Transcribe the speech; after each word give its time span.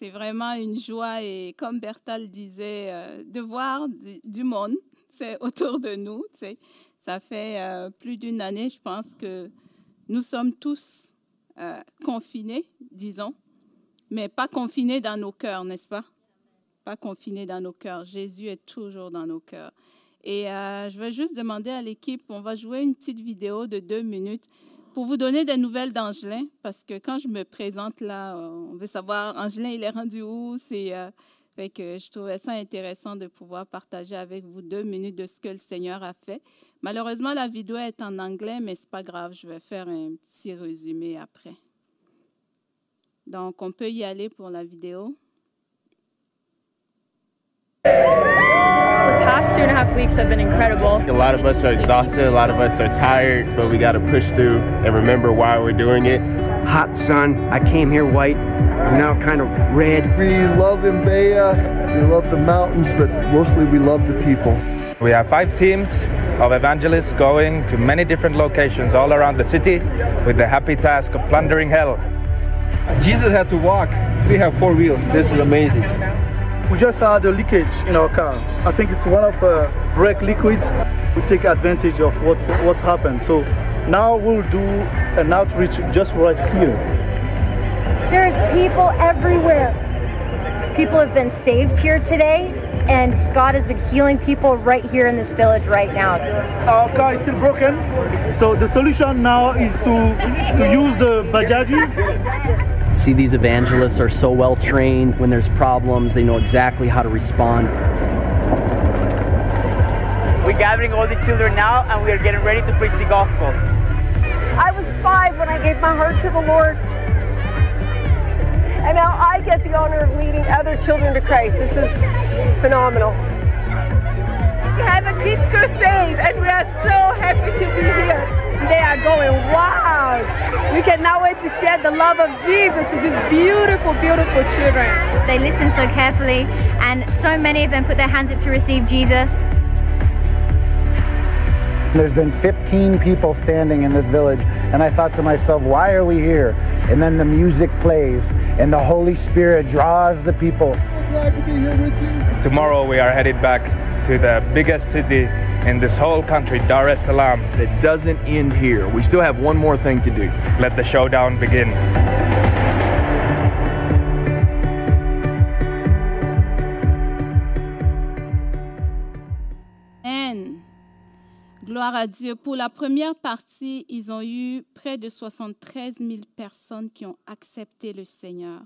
C'est 0.00 0.08
vraiment 0.08 0.54
une 0.54 0.80
joie 0.80 1.22
et 1.22 1.54
comme 1.58 1.78
Bertal 1.78 2.30
disait, 2.30 2.86
euh, 2.90 3.22
de 3.22 3.38
voir 3.38 3.86
du, 4.24 4.44
monde 4.44 4.72
c'est 5.10 5.36
autour 5.42 5.78
de 5.78 5.94
nous. 5.94 6.24
Ça 7.04 7.20
fait 7.20 7.60
euh, 7.60 7.90
plus 7.90 8.16
d'une 8.16 8.40
année, 8.40 8.70
je 8.70 8.80
pense 8.80 9.04
que 9.18 9.50
nous 10.08 10.22
sommes 10.22 10.54
tous 10.54 11.12
euh, 11.58 11.82
confinés, 12.02 12.64
disons, 12.90 13.34
mais 14.08 14.30
pas 14.30 14.48
confinés 14.48 15.02
dans 15.02 15.18
nos 15.18 15.32
cœurs, 15.32 15.64
n'est-ce 15.64 15.88
pas? 15.88 16.04
Pas 16.82 16.96
confinés 16.96 17.44
dans 17.44 17.60
nos 17.60 17.74
cœurs. 17.74 18.04
Jésus 18.04 18.46
est 18.46 18.64
toujours 18.64 19.10
dans 19.10 19.26
nos 19.26 19.40
cœurs. 19.40 19.72
Et 20.24 20.44
je 20.44 20.98
vais 20.98 21.12
juste 21.12 21.36
demander 21.36 21.70
à 21.70 21.82
l'équipe, 21.82 22.22
on 22.30 22.40
va 22.40 22.54
jouer 22.54 22.80
une 22.80 22.94
petite 22.94 23.20
vidéo 23.20 23.66
de 23.66 23.80
deux 23.80 24.02
minutes 24.02 24.48
pour 24.94 25.06
vous 25.06 25.16
donner 25.16 25.44
des 25.44 25.56
nouvelles 25.56 25.92
d'Angelin, 25.92 26.44
parce 26.62 26.84
que 26.84 26.94
quand 26.94 27.18
je 27.18 27.28
me 27.28 27.44
présente 27.44 28.00
là, 28.00 28.36
on 28.36 28.74
veut 28.74 28.86
savoir 28.86 29.36
Angelin, 29.36 29.70
il 29.70 29.82
est 29.84 29.90
rendu 29.90 30.22
où? 30.22 30.56
C'est 30.58 30.94
euh, 30.94 31.10
je 31.58 32.10
trouvais 32.10 32.38
ça 32.38 32.52
intéressant 32.52 33.16
de 33.16 33.26
pouvoir 33.26 33.66
partager 33.66 34.16
avec 34.16 34.44
vous 34.44 34.62
deux 34.62 34.82
minutes 34.82 35.16
de 35.16 35.26
ce 35.26 35.40
que 35.40 35.48
le 35.48 35.58
Seigneur 35.58 36.02
a 36.02 36.14
fait. 36.14 36.42
Malheureusement, 36.82 37.34
la 37.34 37.48
vidéo 37.48 37.76
est 37.76 38.00
en 38.00 38.18
anglais, 38.18 38.60
mais 38.60 38.74
c'est 38.74 38.88
pas 38.88 39.02
grave, 39.02 39.32
je 39.32 39.46
vais 39.46 39.60
faire 39.60 39.88
un 39.88 40.12
petit 40.28 40.54
résumé 40.54 41.18
après. 41.18 41.54
Donc, 43.26 43.60
on 43.60 43.72
peut 43.72 43.90
y 43.90 44.02
aller 44.04 44.28
pour 44.30 44.48
la 44.48 44.64
vidéo. 44.64 45.16
Past 49.60 49.68
two 49.68 49.70
and 49.70 49.70
a 49.70 49.74
half 49.74 49.96
weeks 49.96 50.16
have 50.16 50.28
been 50.28 50.40
incredible. 50.40 50.98
A 51.10 51.12
lot 51.12 51.34
of 51.34 51.44
us 51.44 51.64
are 51.64 51.72
exhausted, 51.72 52.26
a 52.26 52.30
lot 52.30 52.50
of 52.50 52.60
us 52.60 52.80
are 52.80 52.92
tired, 52.94 53.54
but 53.56 53.70
we 53.70 53.78
got 53.78 53.92
to 53.92 54.00
push 54.00 54.30
through 54.30 54.58
and 54.58 54.94
remember 54.94 55.32
why 55.32 55.58
we're 55.58 55.72
doing 55.72 56.06
it. 56.06 56.20
Hot 56.66 56.96
sun. 56.96 57.36
I 57.50 57.58
came 57.58 57.90
here 57.90 58.06
white. 58.06 58.36
I'm 58.36 58.98
now 58.98 59.20
kind 59.20 59.40
of 59.40 59.48
red. 59.74 60.18
We 60.18 60.38
love 60.60 60.80
Mbeya. 60.80 61.94
We 61.94 62.06
love 62.06 62.30
the 62.30 62.36
mountains, 62.36 62.92
but 62.92 63.10
mostly 63.32 63.64
we 63.64 63.78
love 63.78 64.06
the 64.06 64.14
people. 64.24 64.52
We 65.00 65.10
have 65.10 65.28
five 65.28 65.56
teams 65.58 65.90
of 66.40 66.52
evangelists 66.52 67.12
going 67.14 67.66
to 67.66 67.76
many 67.76 68.04
different 68.04 68.36
locations 68.36 68.94
all 68.94 69.12
around 69.12 69.36
the 69.36 69.44
city 69.44 69.78
with 70.26 70.36
the 70.36 70.46
happy 70.46 70.76
task 70.76 71.14
of 71.14 71.26
plundering 71.28 71.68
hell. 71.68 71.96
Jesus 73.02 73.30
had 73.30 73.48
to 73.50 73.56
walk, 73.56 73.88
so 74.22 74.28
we 74.28 74.36
have 74.36 74.54
four 74.58 74.74
wheels. 74.74 75.08
This 75.10 75.32
is 75.32 75.38
amazing. 75.38 75.82
We 76.70 76.78
just 76.78 77.00
had 77.00 77.24
a 77.24 77.32
leakage 77.32 77.66
in 77.88 77.96
our 77.96 78.08
car. 78.08 78.32
I 78.64 78.70
think 78.70 78.92
it's 78.92 79.04
one 79.04 79.24
of 79.24 79.42
uh, 79.42 79.68
brake 79.96 80.22
liquids. 80.22 80.70
We 81.16 81.22
take 81.22 81.42
advantage 81.42 81.98
of 81.98 82.14
what's 82.22 82.46
what's 82.62 82.80
happened. 82.80 83.24
So 83.24 83.42
now 83.88 84.16
we'll 84.16 84.48
do 84.50 84.62
an 85.18 85.32
outreach 85.32 85.78
just 85.92 86.14
right 86.14 86.38
here. 86.54 86.76
There's 88.08 88.36
people 88.54 88.90
everywhere. 89.00 89.74
People 90.76 91.00
have 91.00 91.12
been 91.12 91.28
saved 91.28 91.76
here 91.76 91.98
today, 91.98 92.52
and 92.88 93.14
God 93.34 93.56
has 93.56 93.64
been 93.64 93.80
healing 93.90 94.18
people 94.18 94.56
right 94.56 94.84
here 94.84 95.08
in 95.08 95.16
this 95.16 95.32
village 95.32 95.66
right 95.66 95.92
now. 95.92 96.20
Our 96.70 96.88
car 96.94 97.14
is 97.14 97.20
still 97.20 97.38
broken, 97.40 97.74
so 98.32 98.54
the 98.54 98.68
solution 98.68 99.22
now 99.24 99.50
is 99.50 99.72
to 99.78 99.96
to 100.56 100.70
use 100.70 100.96
the 100.98 101.24
bajajis 101.32 102.69
see 102.94 103.12
these 103.12 103.34
evangelists 103.34 104.00
are 104.00 104.08
so 104.08 104.30
well 104.30 104.56
trained. 104.56 105.18
When 105.18 105.30
there's 105.30 105.48
problems, 105.50 106.14
they 106.14 106.24
know 106.24 106.36
exactly 106.36 106.88
how 106.88 107.02
to 107.02 107.08
respond. 107.08 107.68
We're 110.44 110.58
gathering 110.58 110.92
all 110.92 111.06
the 111.06 111.14
children 111.26 111.54
now 111.54 111.82
and 111.84 112.04
we 112.04 112.10
are 112.10 112.18
getting 112.18 112.42
ready 112.42 112.60
to 112.60 112.78
preach 112.78 112.92
the 112.92 113.04
gospel. 113.04 113.46
I 114.58 114.72
was 114.72 114.92
five 114.94 115.38
when 115.38 115.48
I 115.48 115.62
gave 115.62 115.80
my 115.80 115.94
heart 115.94 116.20
to 116.22 116.30
the 116.30 116.40
Lord. 116.40 116.76
And 118.82 118.96
now 118.96 119.12
I 119.12 119.40
get 119.44 119.62
the 119.62 119.74
honor 119.74 119.98
of 119.98 120.16
leading 120.16 120.44
other 120.46 120.76
children 120.78 121.14
to 121.14 121.20
Christ. 121.20 121.56
This 121.56 121.76
is 121.76 121.92
phenomenal. 122.60 123.12
We 124.76 124.82
have 124.86 125.06
a 125.06 125.22
kids 125.22 125.46
crusade 125.48 126.18
and 126.18 126.40
we 126.40 126.48
are 126.48 126.64
so 126.82 127.20
happy 127.20 127.52
to 127.52 127.66
be 127.76 127.82
here 127.82 128.49
they 128.68 128.78
are 128.78 128.96
going 128.98 129.32
wild. 129.52 130.26
We 130.74 130.82
cannot 130.82 131.22
wait 131.22 131.38
to 131.40 131.48
share 131.48 131.78
the 131.78 131.90
love 131.90 132.20
of 132.20 132.30
Jesus 132.44 132.86
to 132.90 132.96
these 133.00 133.30
beautiful, 133.30 133.94
beautiful 133.94 134.42
children. 134.54 134.88
They 135.26 135.38
listen 135.38 135.70
so 135.70 135.86
carefully, 135.88 136.44
and 136.80 137.08
so 137.10 137.38
many 137.38 137.64
of 137.64 137.70
them 137.70 137.84
put 137.84 137.96
their 137.96 138.08
hands 138.08 138.30
up 138.32 138.40
to 138.40 138.50
receive 138.50 138.86
Jesus. 138.86 139.30
There's 141.92 142.12
been 142.12 142.30
15 142.30 143.00
people 143.00 143.34
standing 143.34 143.82
in 143.82 143.90
this 143.90 144.06
village, 144.06 144.40
and 144.72 144.80
I 144.80 144.90
thought 144.90 145.12
to 145.14 145.22
myself, 145.22 145.62
why 145.62 145.92
are 145.92 146.04
we 146.04 146.20
here? 146.20 146.54
And 146.88 147.02
then 147.02 147.16
the 147.16 147.24
music 147.24 147.68
plays, 147.80 148.32
and 148.60 148.72
the 148.72 148.78
Holy 148.78 149.16
Spirit 149.16 149.68
draws 149.68 150.22
the 150.22 150.32
people. 150.32 150.74
I'm 150.74 151.10
glad 151.10 151.34
to 151.34 151.42
be 151.42 151.58
here 151.58 151.76
with 151.76 152.02
you. 152.02 152.42
Tomorrow 152.42 152.86
we 152.86 153.00
are 153.00 153.10
headed 153.10 153.42
back 153.42 153.64
to 154.06 154.18
the 154.18 154.48
biggest 154.54 154.90
city 154.92 155.28
in 155.66 155.78
this 155.78 155.98
whole 155.98 156.22
country, 156.22 156.58
Dar 156.68 156.88
es 156.88 157.00
Salaam. 157.04 157.40
It 157.58 157.68
doesn't 157.82 158.18
end 158.26 158.52
here. 158.52 158.88
We 158.88 159.02
still 159.02 159.20
have 159.20 159.40
one 159.40 159.56
more 159.56 159.76
thing 159.76 160.00
to 160.02 160.10
do. 160.10 160.30
Let 160.58 160.76
the 160.76 160.82
showdown 160.82 161.38
begin. 161.38 161.70
Amen. 170.04 170.60
Gloire 171.64 171.94
à 171.94 172.06
Dieu. 172.06 172.34
Pour 172.36 172.56
la 172.56 172.68
première 172.68 173.14
partie, 173.14 173.84
ils 173.88 174.10
ont 174.10 174.22
eu 174.22 174.64
près 174.74 174.98
de 174.98 175.08
73 175.08 175.94
000 175.98 176.22
personnes 176.36 176.90
qui 176.90 177.04
ont 177.04 177.16
accepté 177.26 177.92
le 177.92 178.04
Seigneur. 178.04 178.62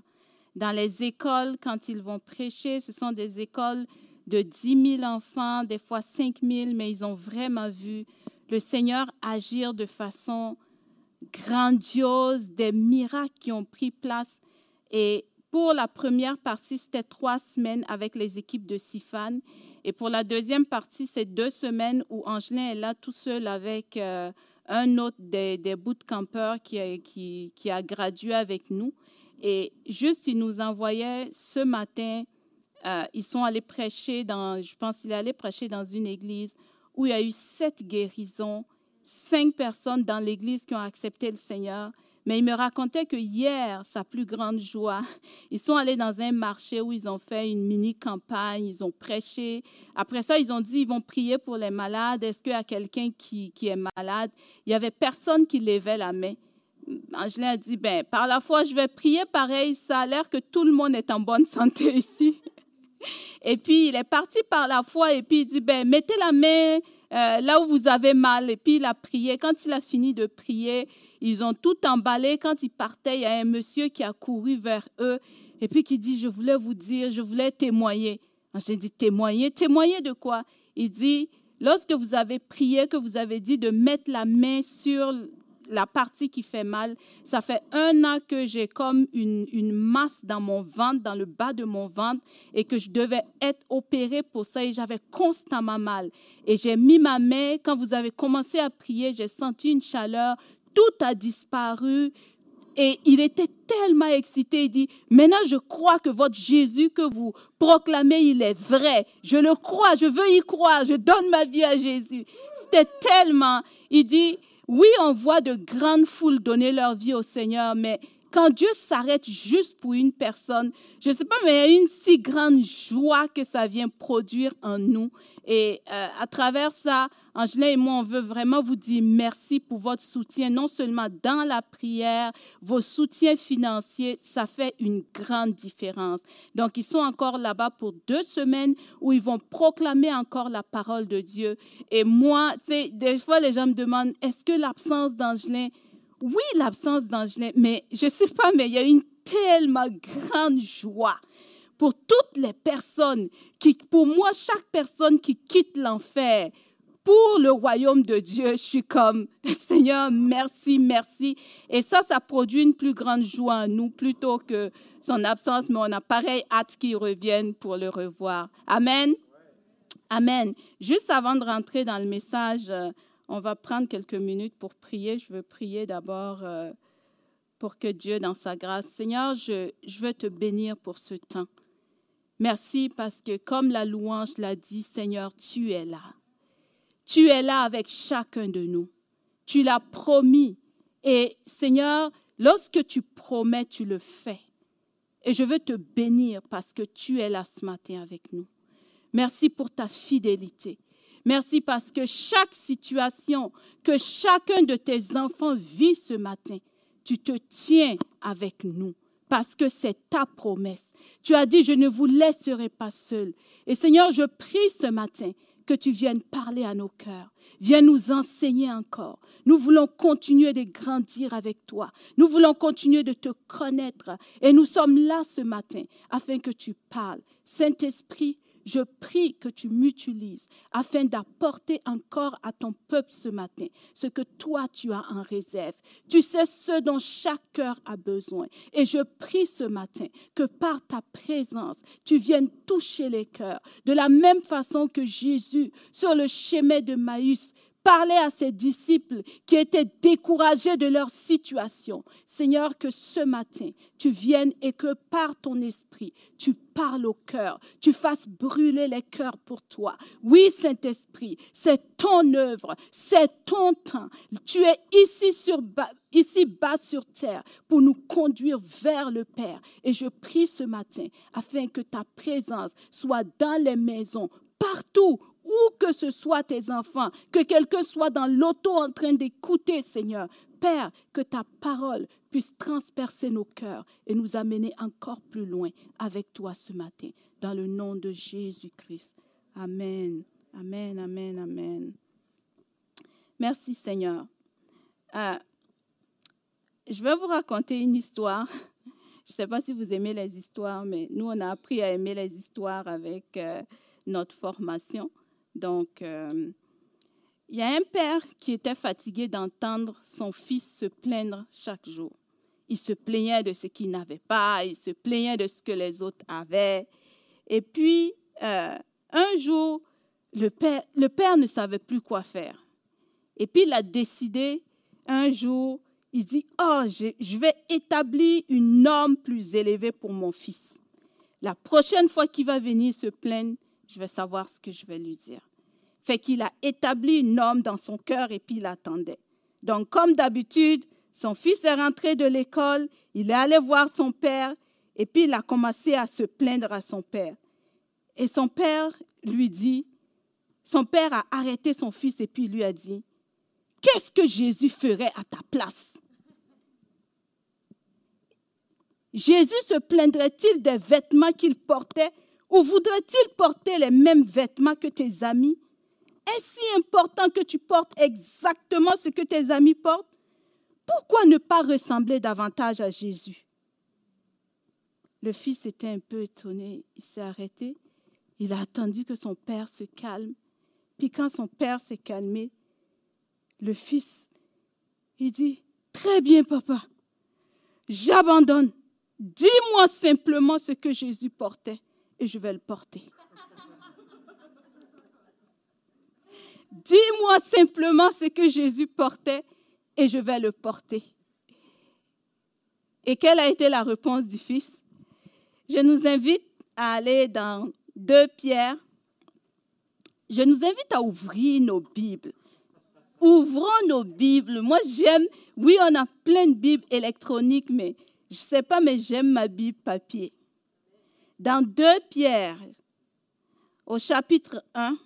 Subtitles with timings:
[0.55, 3.85] Dans les écoles, quand ils vont prêcher, ce sont des écoles
[4.27, 8.05] de 10 000 enfants, des fois 5 000, mais ils ont vraiment vu
[8.49, 10.57] le Seigneur agir de façon
[11.31, 14.39] grandiose, des miracles qui ont pris place.
[14.91, 19.39] Et pour la première partie, c'était trois semaines avec les équipes de Sifan.
[19.83, 23.97] Et pour la deuxième partie, c'est deux semaines où Angelin est là tout seul avec
[23.97, 24.31] euh,
[24.67, 28.93] un autre des, des bootcampers qui a, qui, qui a gradué avec nous.
[29.41, 32.23] Et juste, il nous envoyait ce matin
[32.85, 36.53] euh, ils sont allés prêcher dans, je pense qu'il est allé prêcher dans une église
[36.95, 38.63] où il y a eu sept guérisons,
[39.03, 41.91] cinq personnes dans l'église qui ont accepté le Seigneur.
[42.27, 45.01] Mais il me racontait que hier, sa plus grande joie,
[45.51, 49.63] ils sont allés dans un marché où ils ont fait une mini-campagne, ils ont prêché.
[49.95, 52.23] Après ça, ils ont dit, ils vont prier pour les malades.
[52.23, 54.31] Est-ce qu'il y a quelqu'un qui, est malade?
[54.65, 56.33] Il n'y avait personne qui levait la main.
[57.13, 59.75] Angelin a dit, ben, par la foi, je vais prier pareil.
[59.75, 62.41] Ça a l'air que tout le monde est en bonne santé ici.
[63.43, 66.31] Et puis, il est parti par la foi et puis il dit, ben, mettez la
[66.31, 66.79] main
[67.13, 68.49] euh, là où vous avez mal.
[68.49, 69.37] Et puis, il a prié.
[69.37, 70.87] Quand il a fini de prier,
[71.21, 72.37] ils ont tout emballé.
[72.37, 75.19] Quand il partait, il y a un monsieur qui a couru vers eux
[75.61, 78.19] et puis qui dit, je voulais vous dire, je voulais témoigner.
[78.65, 79.51] J'ai dit, témoigner?
[79.51, 80.43] Témoigner de quoi?
[80.75, 81.29] Il dit,
[81.59, 85.13] lorsque vous avez prié, que vous avez dit de mettre la main sur
[85.69, 86.95] la partie qui fait mal.
[87.23, 91.53] Ça fait un an que j'ai comme une, masse dans mon ventre, dans le bas
[91.53, 92.21] de mon ventre,
[92.53, 96.09] et que je devais être opérée pour ça, et j'avais constamment mal.
[96.45, 100.35] Et j'ai mis ma main, quand vous avez commencé à prier, j'ai senti une chaleur,
[100.73, 102.11] tout a disparu.
[102.77, 104.65] Et il était tellement excité.
[104.65, 109.05] Il dit, maintenant je crois que votre Jésus que vous proclamez, il est vrai.
[109.23, 112.25] Je le crois, je veux y croire, je donne ma vie à Jésus.
[112.61, 117.75] C'était tellement, il dit, oui, on voit de grandes foules donner leur vie au Seigneur,
[117.75, 117.99] mais
[118.35, 121.79] quand Dieu s'arrête juste pour une personne, je ne sais pas, mais il y a
[121.79, 125.09] une si grande joie que ça vient produire en nous.
[125.47, 129.79] Et euh, à travers ça, Angela et moi, on veut vraiment vous dire merci pour
[129.79, 136.19] votre soutien, non seulement dans la prière, vos soutiens financiers, ça fait une grande différence.
[136.55, 141.07] Donc, ils sont encore là-bas pour deux semaines où ils vont proclamer encore la parole
[141.07, 141.55] de Dieu.
[141.89, 145.69] Et moi, tu sais, des fois, les gens me demandent, est-ce que l'absence d'Angelin
[146.21, 150.59] oui, l'absence d'Angelin, mais je ne sais pas, mais il y a une tellement grande
[150.59, 151.19] joie
[151.77, 153.29] pour toutes les personnes
[153.59, 156.49] qui, pour moi, chaque personne qui quitte l'enfer
[157.05, 159.27] pour le royaume de Dieu, je suis comme,
[159.59, 161.35] Seigneur, merci, merci.
[161.69, 164.71] Et ça, ça produit une plus grande joie en nous plutôt que
[165.01, 168.49] son absence, mais on a pareil hâte qu'il revienne pour le revoir.
[168.65, 169.13] Amen.
[170.09, 170.53] Amen.
[170.81, 172.89] Juste avant de rentrer dans le message, euh,
[173.27, 175.17] on va prendre quelques minutes pour prier.
[175.17, 176.71] Je veux prier d'abord euh,
[177.57, 181.47] pour que Dieu, dans sa grâce, Seigneur, je, je veux te bénir pour ce temps.
[182.39, 186.03] Merci parce que comme la louange l'a dit, Seigneur, tu es là.
[187.05, 188.89] Tu es là avec chacun de nous.
[189.45, 190.57] Tu l'as promis.
[191.03, 194.39] Et Seigneur, lorsque tu promets, tu le fais.
[195.23, 198.47] Et je veux te bénir parce que tu es là ce matin avec nous.
[199.13, 200.77] Merci pour ta fidélité.
[201.25, 203.51] Merci parce que chaque situation
[203.83, 206.57] que chacun de tes enfants vit ce matin,
[207.03, 208.93] tu te tiens avec nous
[209.27, 210.91] parce que c'est ta promesse.
[211.23, 213.33] Tu as dit, je ne vous laisserai pas seul.
[213.65, 215.31] Et Seigneur, je prie ce matin
[215.65, 217.33] que tu viennes parler à nos cœurs.
[217.59, 219.19] Viens nous enseigner encore.
[219.45, 221.91] Nous voulons continuer de grandir avec toi.
[222.17, 224.11] Nous voulons continuer de te connaître.
[224.41, 227.21] Et nous sommes là ce matin afin que tu parles.
[227.43, 234.07] Saint-Esprit, je prie que tu m'utilises afin d'apporter encore à ton peuple ce matin ce
[234.07, 235.75] que toi tu as en réserve.
[236.09, 238.47] Tu sais ce dont chaque cœur a besoin.
[238.73, 243.93] Et je prie ce matin que par ta présence, tu viennes toucher les cœurs de
[243.93, 247.53] la même façon que Jésus sur le chemin de Maïs
[247.85, 252.03] Parler à ses disciples qui étaient découragés de leur situation.
[252.25, 257.59] Seigneur, que ce matin, tu viennes et que par ton esprit, tu parles au cœur,
[257.79, 259.95] tu fasses brûler les cœurs pour toi.
[260.23, 264.09] Oui, Saint-Esprit, c'est ton œuvre, c'est ton temps.
[264.45, 265.59] Tu es ici, sur
[266.11, 269.61] ici bas sur terre pour nous conduire vers le Père.
[269.83, 275.69] Et je prie ce matin afin que ta présence soit dans les maisons, partout où
[275.79, 280.27] que ce soit tes enfants, que quelqu'un soit dans l'auto en train d'écouter, Seigneur.
[280.59, 285.69] Père, que ta parole puisse transpercer nos cœurs et nous amener encore plus loin
[285.99, 287.09] avec toi ce matin,
[287.41, 289.17] dans le nom de Jésus-Christ.
[289.55, 290.23] Amen.
[290.57, 291.93] Amen, amen, amen.
[293.39, 294.25] Merci Seigneur.
[295.13, 295.37] Euh,
[296.89, 298.47] je vais vous raconter une histoire.
[299.27, 301.91] Je ne sais pas si vous aimez les histoires, mais nous, on a appris à
[301.91, 303.63] aimer les histoires avec euh,
[304.05, 305.09] notre formation.
[305.55, 306.51] Donc, euh,
[307.49, 312.11] il y a un père qui était fatigué d'entendre son fils se plaindre chaque jour.
[312.67, 316.01] Il se plaignait de ce qu'il n'avait pas, il se plaignait de ce que les
[316.01, 316.87] autres avaient.
[317.47, 318.75] Et puis, euh,
[319.11, 319.81] un jour,
[320.33, 322.65] le père, ne savait plus quoi faire.
[323.37, 324.63] Et puis, il a décidé,
[325.05, 325.79] un jour,
[326.11, 330.81] il dit, oh, je vais établir une norme plus élevée pour mon fils.
[331.41, 333.55] La prochaine fois qu'il va venir se plaindre,
[333.87, 335.41] je vais savoir ce que je vais lui dire.
[336.03, 339.19] Fait qu'il a établi une norme dans son cœur et puis il attendait.
[339.63, 344.53] Donc, comme d'habitude, son fils est rentré de l'école, il est allé voir son père
[344.95, 347.35] et puis il a commencé à se plaindre à son père.
[348.17, 348.91] Et son père
[349.23, 349.87] lui dit,
[350.63, 353.03] son père a arrêté son fils et puis lui a dit,
[353.81, 355.97] qu'est-ce que Jésus ferait à ta place
[359.13, 362.11] Jésus se plaindrait-il des vêtements qu'il portait
[362.55, 365.59] ou voudrait-il porter les mêmes vêtements que tes amis?
[366.25, 370.07] Est-ce si important que tu portes exactement ce que tes amis portent?
[370.85, 373.45] Pourquoi ne pas ressembler davantage à Jésus?
[375.21, 376.85] Le fils était un peu étonné.
[376.95, 377.77] Il s'est arrêté.
[378.39, 380.33] Il a attendu que son père se calme.
[380.97, 382.51] Puis quand son père s'est calmé,
[383.59, 384.29] le fils
[385.19, 386.85] Il dit, très bien papa,
[387.89, 388.71] j'abandonne.
[389.19, 391.81] Dis-moi simplement ce que Jésus portait
[392.19, 393.01] et je vais le porter.
[396.71, 399.43] Dis-moi simplement ce que Jésus portait
[399.97, 401.03] et je vais le porter.
[403.05, 404.81] Et quelle a été la réponse du Fils?
[405.69, 406.43] Je nous invite
[406.75, 408.75] à aller dans 2 Pierre.
[410.29, 412.33] Je nous invite à ouvrir nos Bibles.
[413.21, 414.61] Ouvrons nos Bibles.
[414.61, 417.95] Moi, j'aime, oui, on a plein de Bibles électroniques, mais
[418.29, 420.31] je ne sais pas, mais j'aime ma Bible papier.
[421.37, 422.57] Dans 2 Pierre,
[423.85, 424.97] au chapitre 1,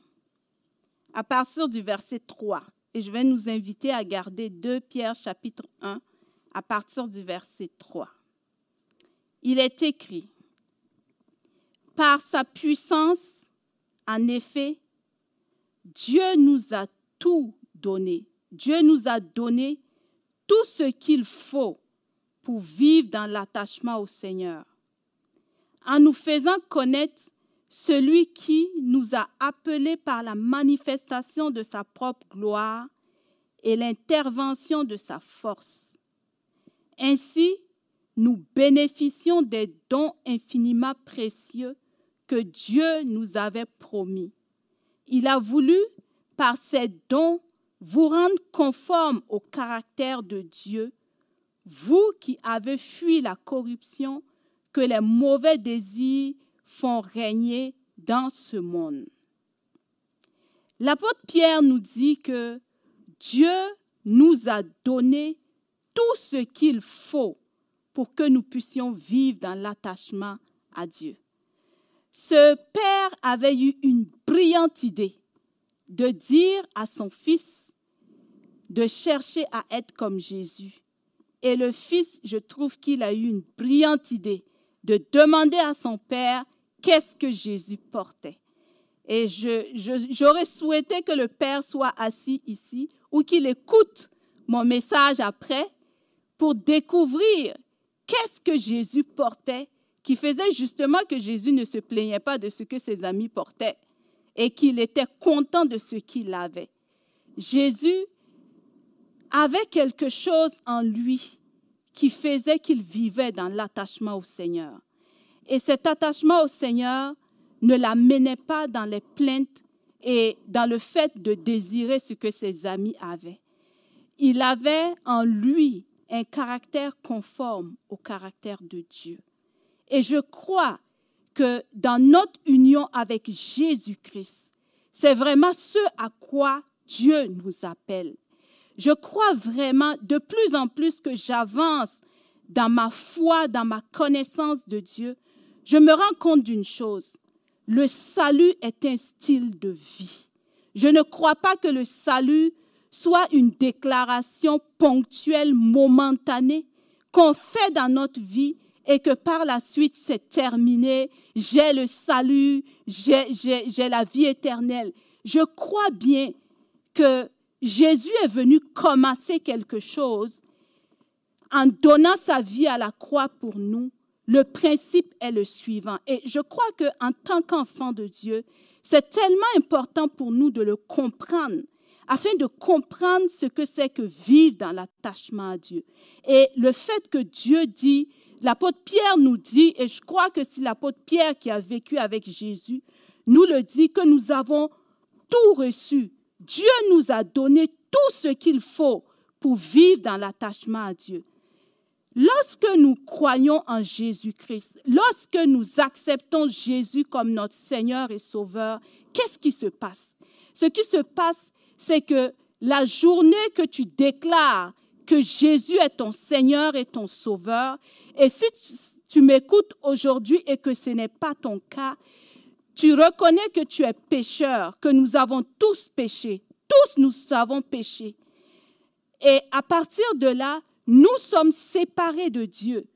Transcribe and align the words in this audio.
à 1.14 1.24
partir 1.24 1.68
du 1.68 1.82
verset 1.82 2.20
3, 2.20 2.64
et 2.94 3.02
je 3.02 3.12
vais 3.12 3.24
nous 3.24 3.50
inviter 3.50 3.92
à 3.92 4.04
garder 4.04 4.50
2 4.50 4.80
Pierre 4.82 5.16
chapitre 5.16 5.64
1 5.82 6.00
à 6.54 6.62
partir 6.62 7.08
du 7.08 7.24
verset 7.24 7.70
3. 7.78 8.08
Il 9.42 9.60
est 9.60 9.82
écrit, 9.82 10.30
par 11.96 12.22
sa 12.22 12.44
puissance, 12.44 13.46
en 14.08 14.28
effet, 14.28 14.80
Dieu 15.84 16.36
nous 16.38 16.74
a 16.74 16.86
tout 17.18 17.54
donné. 17.76 18.26
Dieu 18.52 18.82
nous 18.82 19.08
a 19.08 19.20
donné 19.20 19.80
tout 20.48 20.64
ce 20.64 20.92
qu'il 20.92 21.26
faut 21.26 21.80
pour 22.42 22.60
vivre 22.60 23.10
dans 23.10 23.26
l'attachement 23.26 24.00
au 24.00 24.08
Seigneur, 24.08 24.66
en 25.90 26.00
nous 26.00 26.14
faisant 26.14 26.60
connaître 26.70 27.32
celui 27.68 28.28
qui 28.28 28.70
nous 28.80 29.16
a 29.16 29.28
appelés 29.40 29.98
par 29.98 30.22
la 30.22 30.36
manifestation 30.36 31.50
de 31.50 31.64
sa 31.64 31.84
propre 31.84 32.28
gloire 32.30 32.88
et 33.64 33.76
l'intervention 33.76 34.84
de 34.84 34.96
sa 34.98 35.20
force. 35.20 35.98
Ainsi, 37.00 37.56
nous 38.16 38.46
bénéficions 38.56 39.42
des 39.42 39.74
dons 39.90 40.14
infiniment 40.28 40.94
précieux 41.06 41.76
que 42.28 42.40
Dieu 42.40 43.04
nous 43.04 43.36
avait 43.36 43.66
promis. 43.66 44.32
Il 45.08 45.26
a 45.26 45.40
voulu, 45.40 45.78
par 46.38 46.56
ces 46.56 46.90
dons, 47.10 47.42
vous 47.82 48.10
rendre 48.10 48.36
conformes 48.52 49.22
au 49.28 49.40
caractère 49.40 50.22
de 50.22 50.42
Dieu, 50.42 50.92
vous 51.66 52.12
qui 52.22 52.38
avez 52.44 52.78
fui 52.78 53.22
la 53.22 53.36
corruption 53.36 54.22
que 54.72 54.82
les 54.82 55.00
mauvais 55.00 55.58
désirs 55.58 56.34
font 56.66 57.02
régner 57.02 57.76
dans 57.98 58.30
ce 58.30 58.58
monde. 58.58 59.06
L'apôtre 60.80 61.22
Pierre 61.28 61.62
nous 61.62 61.80
dit 61.80 62.18
que 62.18 62.60
Dieu 63.20 63.50
nous 64.06 64.48
a 64.48 64.64
donné 64.86 65.38
tout 65.94 66.16
ce 66.16 66.38
qu'il 66.38 66.82
faut 66.82 67.38
pour 67.94 68.14
que 68.14 68.24
nous 68.24 68.44
puissions 68.44 68.92
vivre 68.92 69.40
dans 69.42 69.56
l'attachement 69.56 70.38
à 70.74 70.88
Dieu. 70.88 71.18
Ce 72.14 72.56
père 72.56 73.10
avait 73.22 73.56
eu 73.56 73.76
une 73.84 74.06
brillante 74.26 74.84
idée 74.84 75.20
de 75.88 76.10
dire 76.10 76.64
à 76.76 76.86
son 76.86 77.10
fils 77.10 77.74
de 78.70 78.88
chercher 78.88 79.46
à 79.52 79.66
être 79.72 79.94
comme 79.94 80.20
Jésus. 80.20 80.82
Et 81.42 81.56
le 81.56 81.72
fils, 81.72 82.20
je 82.24 82.38
trouve 82.38 82.78
qu'il 82.80 83.02
a 83.04 83.14
eu 83.14 83.28
une 83.28 83.44
brillante 83.58 84.12
idée 84.12 84.46
de 84.84 85.04
demander 85.12 85.58
à 85.58 85.74
son 85.74 85.98
père 85.98 86.44
qu'est-ce 86.82 87.16
que 87.16 87.32
Jésus 87.32 87.78
portait. 87.78 88.40
Et 89.08 89.28
j'aurais 89.28 90.46
souhaité 90.46 91.02
que 91.02 91.14
le 91.14 91.28
Père 91.28 91.64
soit 91.64 91.94
assis 91.98 92.42
ici 92.46 92.90
ou 93.12 93.22
qu'il 93.22 93.48
écoute 93.48 94.10
mon 94.48 94.64
message 94.64 95.20
après 95.20 95.66
pour 96.38 96.54
découvrir 96.54 97.58
qu'est-ce 98.06 98.40
que 98.40 98.58
Jésus 98.58 99.04
portait 99.04 99.68
qui 100.04 100.16
faisait 100.16 100.52
justement 100.52 101.00
que 101.10 101.18
Jésus 101.18 101.52
ne 101.52 101.66
se 101.66 101.80
plaignait 101.80 102.20
pas 102.20 102.38
de 102.38 102.50
ce 102.50 102.64
que 102.64 102.78
ses 102.78 103.04
amis 103.04 103.30
portaient 103.30 103.78
et 104.36 104.52
qu'il 104.52 104.80
était 104.80 105.08
content 105.20 105.66
de 105.66 105.78
ce 105.78 105.96
qu'il 105.96 106.34
avait. 106.34 106.70
Jésus 107.38 108.06
avait 109.32 109.66
quelque 109.72 110.10
chose 110.10 110.52
en 110.66 110.82
lui 110.82 111.39
qui 112.00 112.10
faisait 112.10 112.60
qu'il 112.60 112.82
vivait 112.82 113.34
dans 113.34 113.50
l'attachement 113.50 114.16
au 114.16 114.24
Seigneur. 114.24 114.80
Et 115.50 115.60
cet 115.60 115.86
attachement 115.86 116.46
au 116.46 116.48
Seigneur 116.48 117.14
ne 117.62 117.76
l'amenait 117.76 118.38
pas 118.38 118.68
dans 118.68 118.86
les 118.86 119.02
plaintes 119.02 119.62
et 120.02 120.38
dans 120.48 120.70
le 120.70 120.80
fait 120.80 121.12
de 121.22 121.34
désirer 121.34 122.00
ce 122.00 122.14
que 122.14 122.32
ses 122.32 122.66
amis 122.66 122.96
avaient. 123.02 123.42
Il 124.18 124.42
avait 124.42 124.94
en 125.04 125.24
lui 125.24 125.84
un 126.10 126.24
caractère 126.24 126.96
conforme 127.04 127.76
au 127.90 127.98
caractère 127.98 128.62
de 128.62 128.86
Dieu. 128.90 129.18
Et 129.90 130.02
je 130.02 130.22
crois 130.22 130.80
que 131.34 131.62
dans 131.74 132.02
notre 132.02 132.40
union 132.46 132.88
avec 132.94 133.30
Jésus-Christ, 133.30 134.54
c'est 134.94 135.16
vraiment 135.16 135.52
ce 135.52 135.80
à 135.98 136.08
quoi 136.22 136.62
Dieu 136.88 137.28
nous 137.28 137.66
appelle. 137.66 138.16
Je 138.80 138.92
crois 138.92 139.34
vraiment 139.34 139.94
de 140.02 140.18
plus 140.18 140.56
en 140.56 140.68
plus 140.68 141.02
que 141.02 141.14
j'avance 141.14 142.00
dans 142.48 142.70
ma 142.70 142.90
foi, 142.90 143.50
dans 143.50 143.66
ma 143.66 143.82
connaissance 143.92 144.66
de 144.68 144.80
Dieu, 144.80 145.18
je 145.66 145.78
me 145.78 145.92
rends 145.92 146.16
compte 146.18 146.44
d'une 146.44 146.64
chose. 146.64 147.18
Le 147.68 147.88
salut 147.88 148.54
est 148.62 148.86
un 148.86 148.96
style 148.96 149.60
de 149.60 149.70
vie. 149.70 150.28
Je 150.76 150.88
ne 150.88 151.02
crois 151.02 151.36
pas 151.36 151.58
que 151.58 151.68
le 151.68 151.84
salut 151.84 152.54
soit 152.90 153.28
une 153.34 153.52
déclaration 153.52 154.62
ponctuelle, 154.78 155.54
momentanée, 155.54 156.66
qu'on 157.12 157.34
fait 157.34 157.72
dans 157.72 157.92
notre 157.92 158.22
vie 158.22 158.56
et 158.88 159.00
que 159.00 159.14
par 159.14 159.44
la 159.44 159.60
suite 159.60 159.96
c'est 159.96 160.30
terminé, 160.30 161.12
j'ai 161.36 161.74
le 161.74 161.86
salut, 161.86 162.64
j'ai 162.88 163.90
la 163.90 164.06
vie 164.06 164.26
éternelle. 164.26 164.94
Je 165.26 165.44
crois 165.44 165.92
bien 165.92 166.32
que 166.94 167.30
Jésus 167.62 168.12
est 168.24 168.28
venu 168.28 168.60
commencer 168.60 169.40
quelque 169.40 169.80
chose 169.80 170.42
en 171.52 171.66
donnant 171.66 172.16
sa 172.18 172.42
vie 172.42 172.68
à 172.68 172.78
la 172.78 172.92
croix 172.92 173.28
pour 173.28 173.58
nous 173.58 173.92
le 174.30 174.44
principe 174.44 175.16
est 175.22 175.32
le 175.32 175.44
suivant. 175.44 175.98
Et 176.06 176.22
je 176.24 176.40
crois 176.40 176.70
qu'en 176.78 177.12
tant 177.24 177.42
qu'enfant 177.42 177.94
de 177.94 178.06
Dieu, 178.06 178.44
c'est 178.84 179.10
tellement 179.10 179.58
important 179.58 180.08
pour 180.08 180.32
nous 180.32 180.52
de 180.52 180.62
le 180.62 180.76
comprendre, 180.76 181.64
afin 182.08 182.30
de 182.38 182.46
comprendre 182.46 183.26
ce 183.28 183.48
que 183.48 183.66
c'est 183.66 183.90
que 183.90 184.04
vivre 184.04 184.58
dans 184.58 184.72
l'attachement 184.72 185.50
à 185.50 185.58
Dieu. 185.58 185.84
Et 186.28 186.48
le 186.56 186.72
fait 186.72 187.10
que 187.10 187.18
Dieu 187.18 187.66
dit, 187.66 188.08
l'apôtre 188.44 188.78
Pierre 188.86 189.18
nous 189.18 189.38
dit, 189.38 189.74
et 189.80 189.88
je 189.88 190.00
crois 190.00 190.30
que 190.30 190.44
c'est 190.44 190.62
l'apôtre 190.62 191.00
Pierre 191.08 191.38
qui 191.38 191.50
a 191.50 191.60
vécu 191.60 191.98
avec 191.98 192.30
Jésus, 192.30 192.84
nous 193.26 193.46
le 193.46 193.64
dit 193.64 193.90
que 193.90 194.06
nous 194.06 194.32
avons 194.32 194.70
tout 195.28 195.54
reçu. 195.56 196.12
Dieu 196.40 196.70
nous 196.92 197.12
a 197.12 197.24
donné 197.24 197.68
tout 197.68 198.14
ce 198.14 198.30
qu'il 198.30 198.62
faut 198.62 199.04
pour 199.40 199.56
vivre 199.56 200.02
dans 200.02 200.18
l'attachement 200.18 200.86
à 200.86 200.94
Dieu. 200.94 201.24
Lorsque 202.16 202.68
nous 202.78 202.96
croyons 203.06 203.64
en 203.68 203.82
Jésus-Christ, 203.82 204.80
lorsque 204.86 205.38
nous 205.48 205.80
acceptons 205.80 206.48
Jésus 206.48 207.04
comme 207.04 207.32
notre 207.32 207.54
Seigneur 207.54 208.10
et 208.12 208.20
Sauveur, 208.20 208.80
qu'est-ce 209.14 209.38
qui 209.38 209.52
se 209.52 209.68
passe? 209.68 210.16
Ce 210.54 210.66
qui 210.66 210.84
se 210.84 211.02
passe, 211.02 211.52
c'est 211.78 212.02
que 212.02 212.34
la 212.62 212.84
journée 212.84 213.36
que 213.56 213.66
tu 213.66 213.86
déclares 213.86 214.74
que 215.06 215.22
Jésus 215.22 215.78
est 215.82 215.98
ton 215.98 216.12
Seigneur 216.12 216.76
et 216.76 216.86
ton 216.86 217.08
Sauveur, 217.08 217.78
et 218.18 218.30
si 218.30 218.46
tu, 219.08 219.22
m'écoutes 219.22 219.74
aujourd'hui 219.82 220.44
et 220.46 220.58
que 220.58 220.74
ce 220.74 220.92
n'est 220.92 221.08
pas 221.08 221.34
ton 221.34 221.60
cas, 221.70 221.96
tu 222.80 222.94
reconnais 222.94 223.50
que 223.54 223.66
tu 223.66 223.84
es 223.84 223.92
pécheur, 223.92 224.80
que 224.80 224.88
nous 224.88 225.18
avons 225.18 225.44
tous 225.60 225.90
péché. 225.94 226.42
Tous 226.66 227.02
nous 227.02 227.12
avons 227.32 227.62
péché. 227.62 228.16
Et 229.22 229.42
à 229.52 229.62
partir 229.62 230.06
de 230.16 230.28
là, 230.28 230.62
nous 230.88 231.18
sommes 231.18 231.52
séparés 231.52 232.30
de 232.30 232.46
Dieu. 232.46 232.88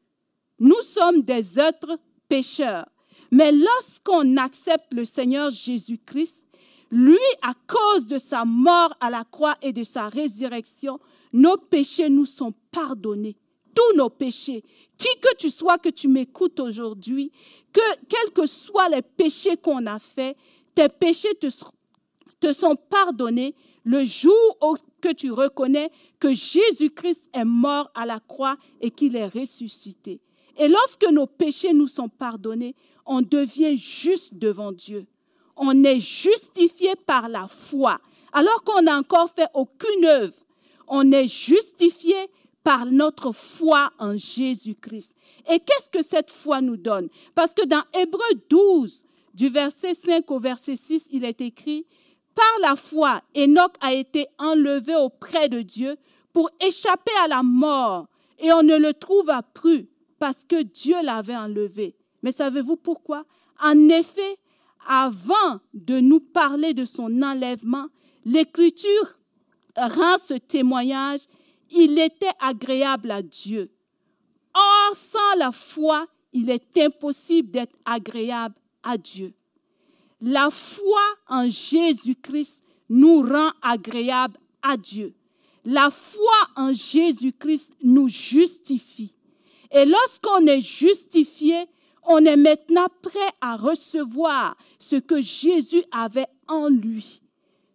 Nous 0.57 0.81
sommes 0.81 1.21
des 1.21 1.59
êtres 1.59 1.99
pécheurs. 2.29 2.87
Mais 3.29 3.51
lorsqu'on 3.51 4.37
accepte 4.37 4.93
le 4.93 5.03
Seigneur 5.03 5.49
Jésus-Christ, 5.49 6.47
lui, 6.89 7.17
à 7.41 7.53
cause 7.67 8.07
de 8.07 8.17
sa 8.17 8.45
mort 8.45 8.95
à 9.01 9.09
la 9.09 9.25
croix 9.25 9.57
et 9.61 9.73
de 9.73 9.83
sa 9.83 10.07
résurrection, 10.07 10.97
nos 11.33 11.57
péchés 11.57 12.07
nous 12.07 12.25
sont 12.25 12.53
pardonnés. 12.71 13.35
Tous 13.73 13.97
nos 13.97 14.09
péchés. 14.09 14.63
Qui 14.97 15.09
que 15.19 15.35
tu 15.35 15.49
sois, 15.49 15.77
que 15.77 15.89
tu 15.89 16.07
m'écoutes 16.07 16.59
aujourd'hui, 16.59 17.31
que 17.71 17.81
quels 18.07 18.31
que 18.31 18.45
soient 18.45 18.89
les 18.89 19.01
péchés 19.01 19.57
qu'on 19.57 19.85
a 19.87 19.99
faits, 19.99 20.37
tes 20.75 20.89
péchés 20.89 21.33
te, 21.35 22.53
sont 22.53 22.75
pardonnés 22.75 23.55
le 23.83 24.05
jour 24.05 24.57
où 24.61 24.75
que 25.01 25.11
tu 25.11 25.31
reconnais 25.31 25.91
que 26.19 26.33
Jésus-Christ 26.33 27.27
est 27.33 27.43
mort 27.43 27.91
à 27.93 28.05
la 28.05 28.19
croix 28.19 28.55
et 28.79 28.91
qu'il 28.91 29.15
est 29.15 29.27
ressuscité. 29.27 30.21
Et 30.57 30.67
lorsque 30.67 31.05
nos 31.11 31.27
péchés 31.27 31.73
nous 31.73 31.87
sont 31.87 32.07
pardonnés, 32.07 32.75
on 33.05 33.21
devient 33.21 33.77
juste 33.77 34.35
devant 34.35 34.71
Dieu. 34.71 35.05
On 35.57 35.83
est 35.83 35.99
justifié 35.99 36.95
par 36.95 37.27
la 37.27 37.47
foi, 37.47 37.99
alors 38.31 38.63
qu'on 38.63 38.81
n'a 38.81 38.97
encore 38.97 39.29
fait 39.29 39.47
aucune 39.53 40.05
œuvre. 40.05 40.33
On 40.87 41.11
est 41.11 41.27
justifié 41.27 42.15
par 42.63 42.85
notre 42.85 43.31
foi 43.31 43.91
en 43.99 44.17
Jésus-Christ. 44.17 45.13
Et 45.49 45.59
qu'est-ce 45.59 45.89
que 45.89 46.03
cette 46.03 46.31
foi 46.31 46.61
nous 46.61 46.77
donne? 46.77 47.09
Parce 47.35 47.53
que 47.53 47.65
dans 47.65 47.83
Hébreu 47.93 48.21
12, 48.49 49.03
du 49.33 49.49
verset 49.49 49.93
5 49.93 50.29
au 50.31 50.39
verset 50.39 50.75
6, 50.75 51.09
il 51.11 51.25
est 51.25 51.41
écrit, 51.41 51.85
Par 52.35 52.59
la 52.61 52.75
foi, 52.75 53.21
Enoch 53.35 53.73
a 53.81 53.93
été 53.93 54.27
enlevé 54.37 54.95
auprès 54.95 55.49
de 55.49 55.61
Dieu 55.61 55.97
pour 56.31 56.49
échapper 56.65 57.11
à 57.23 57.27
la 57.27 57.43
mort, 57.43 58.07
et 58.39 58.51
on 58.51 58.63
ne 58.63 58.77
le 58.77 58.93
trouva 58.93 59.41
plus 59.43 59.87
parce 60.19 60.45
que 60.45 60.61
Dieu 60.63 60.95
l'avait 61.03 61.35
enlevé. 61.35 61.95
Mais 62.21 62.31
savez-vous 62.31 62.77
pourquoi? 62.77 63.25
En 63.61 63.89
effet, 63.89 64.37
avant 64.87 65.59
de 65.73 65.99
nous 65.99 66.19
parler 66.19 66.73
de 66.73 66.85
son 66.85 67.21
enlèvement, 67.21 67.87
l'Écriture 68.25 69.15
rend 69.75 70.17
ce 70.17 70.35
témoignage, 70.35 71.21
il 71.73 71.99
était 71.99 72.31
agréable 72.39 73.11
à 73.11 73.21
Dieu. 73.21 73.71
Or, 74.53 74.95
sans 74.95 75.37
la 75.37 75.51
foi, 75.51 76.05
il 76.31 76.49
est 76.49 76.77
impossible 76.77 77.51
d'être 77.51 77.77
agréable 77.85 78.55
à 78.83 78.97
Dieu. 78.97 79.33
La 80.21 80.49
foi 80.49 81.01
en 81.27 81.49
Jésus-Christ 81.49 82.63
nous 82.89 83.21
rend 83.21 83.51
agréable 83.61 84.37
à 84.61 84.77
Dieu. 84.77 85.13
La 85.65 85.89
foi 85.89 86.33
en 86.55 86.73
Jésus-Christ 86.73 87.73
nous 87.81 88.09
justifie. 88.09 89.13
Et 89.71 89.85
lorsqu'on 89.85 90.45
est 90.45 90.61
justifié, 90.61 91.65
on 92.05 92.23
est 92.25 92.37
maintenant 92.37 92.87
prêt 93.01 93.19
à 93.41 93.55
recevoir 93.55 94.55
ce 94.77 94.97
que 94.97 95.21
Jésus 95.21 95.83
avait 95.91 96.27
en 96.47 96.67
lui. 96.67 97.21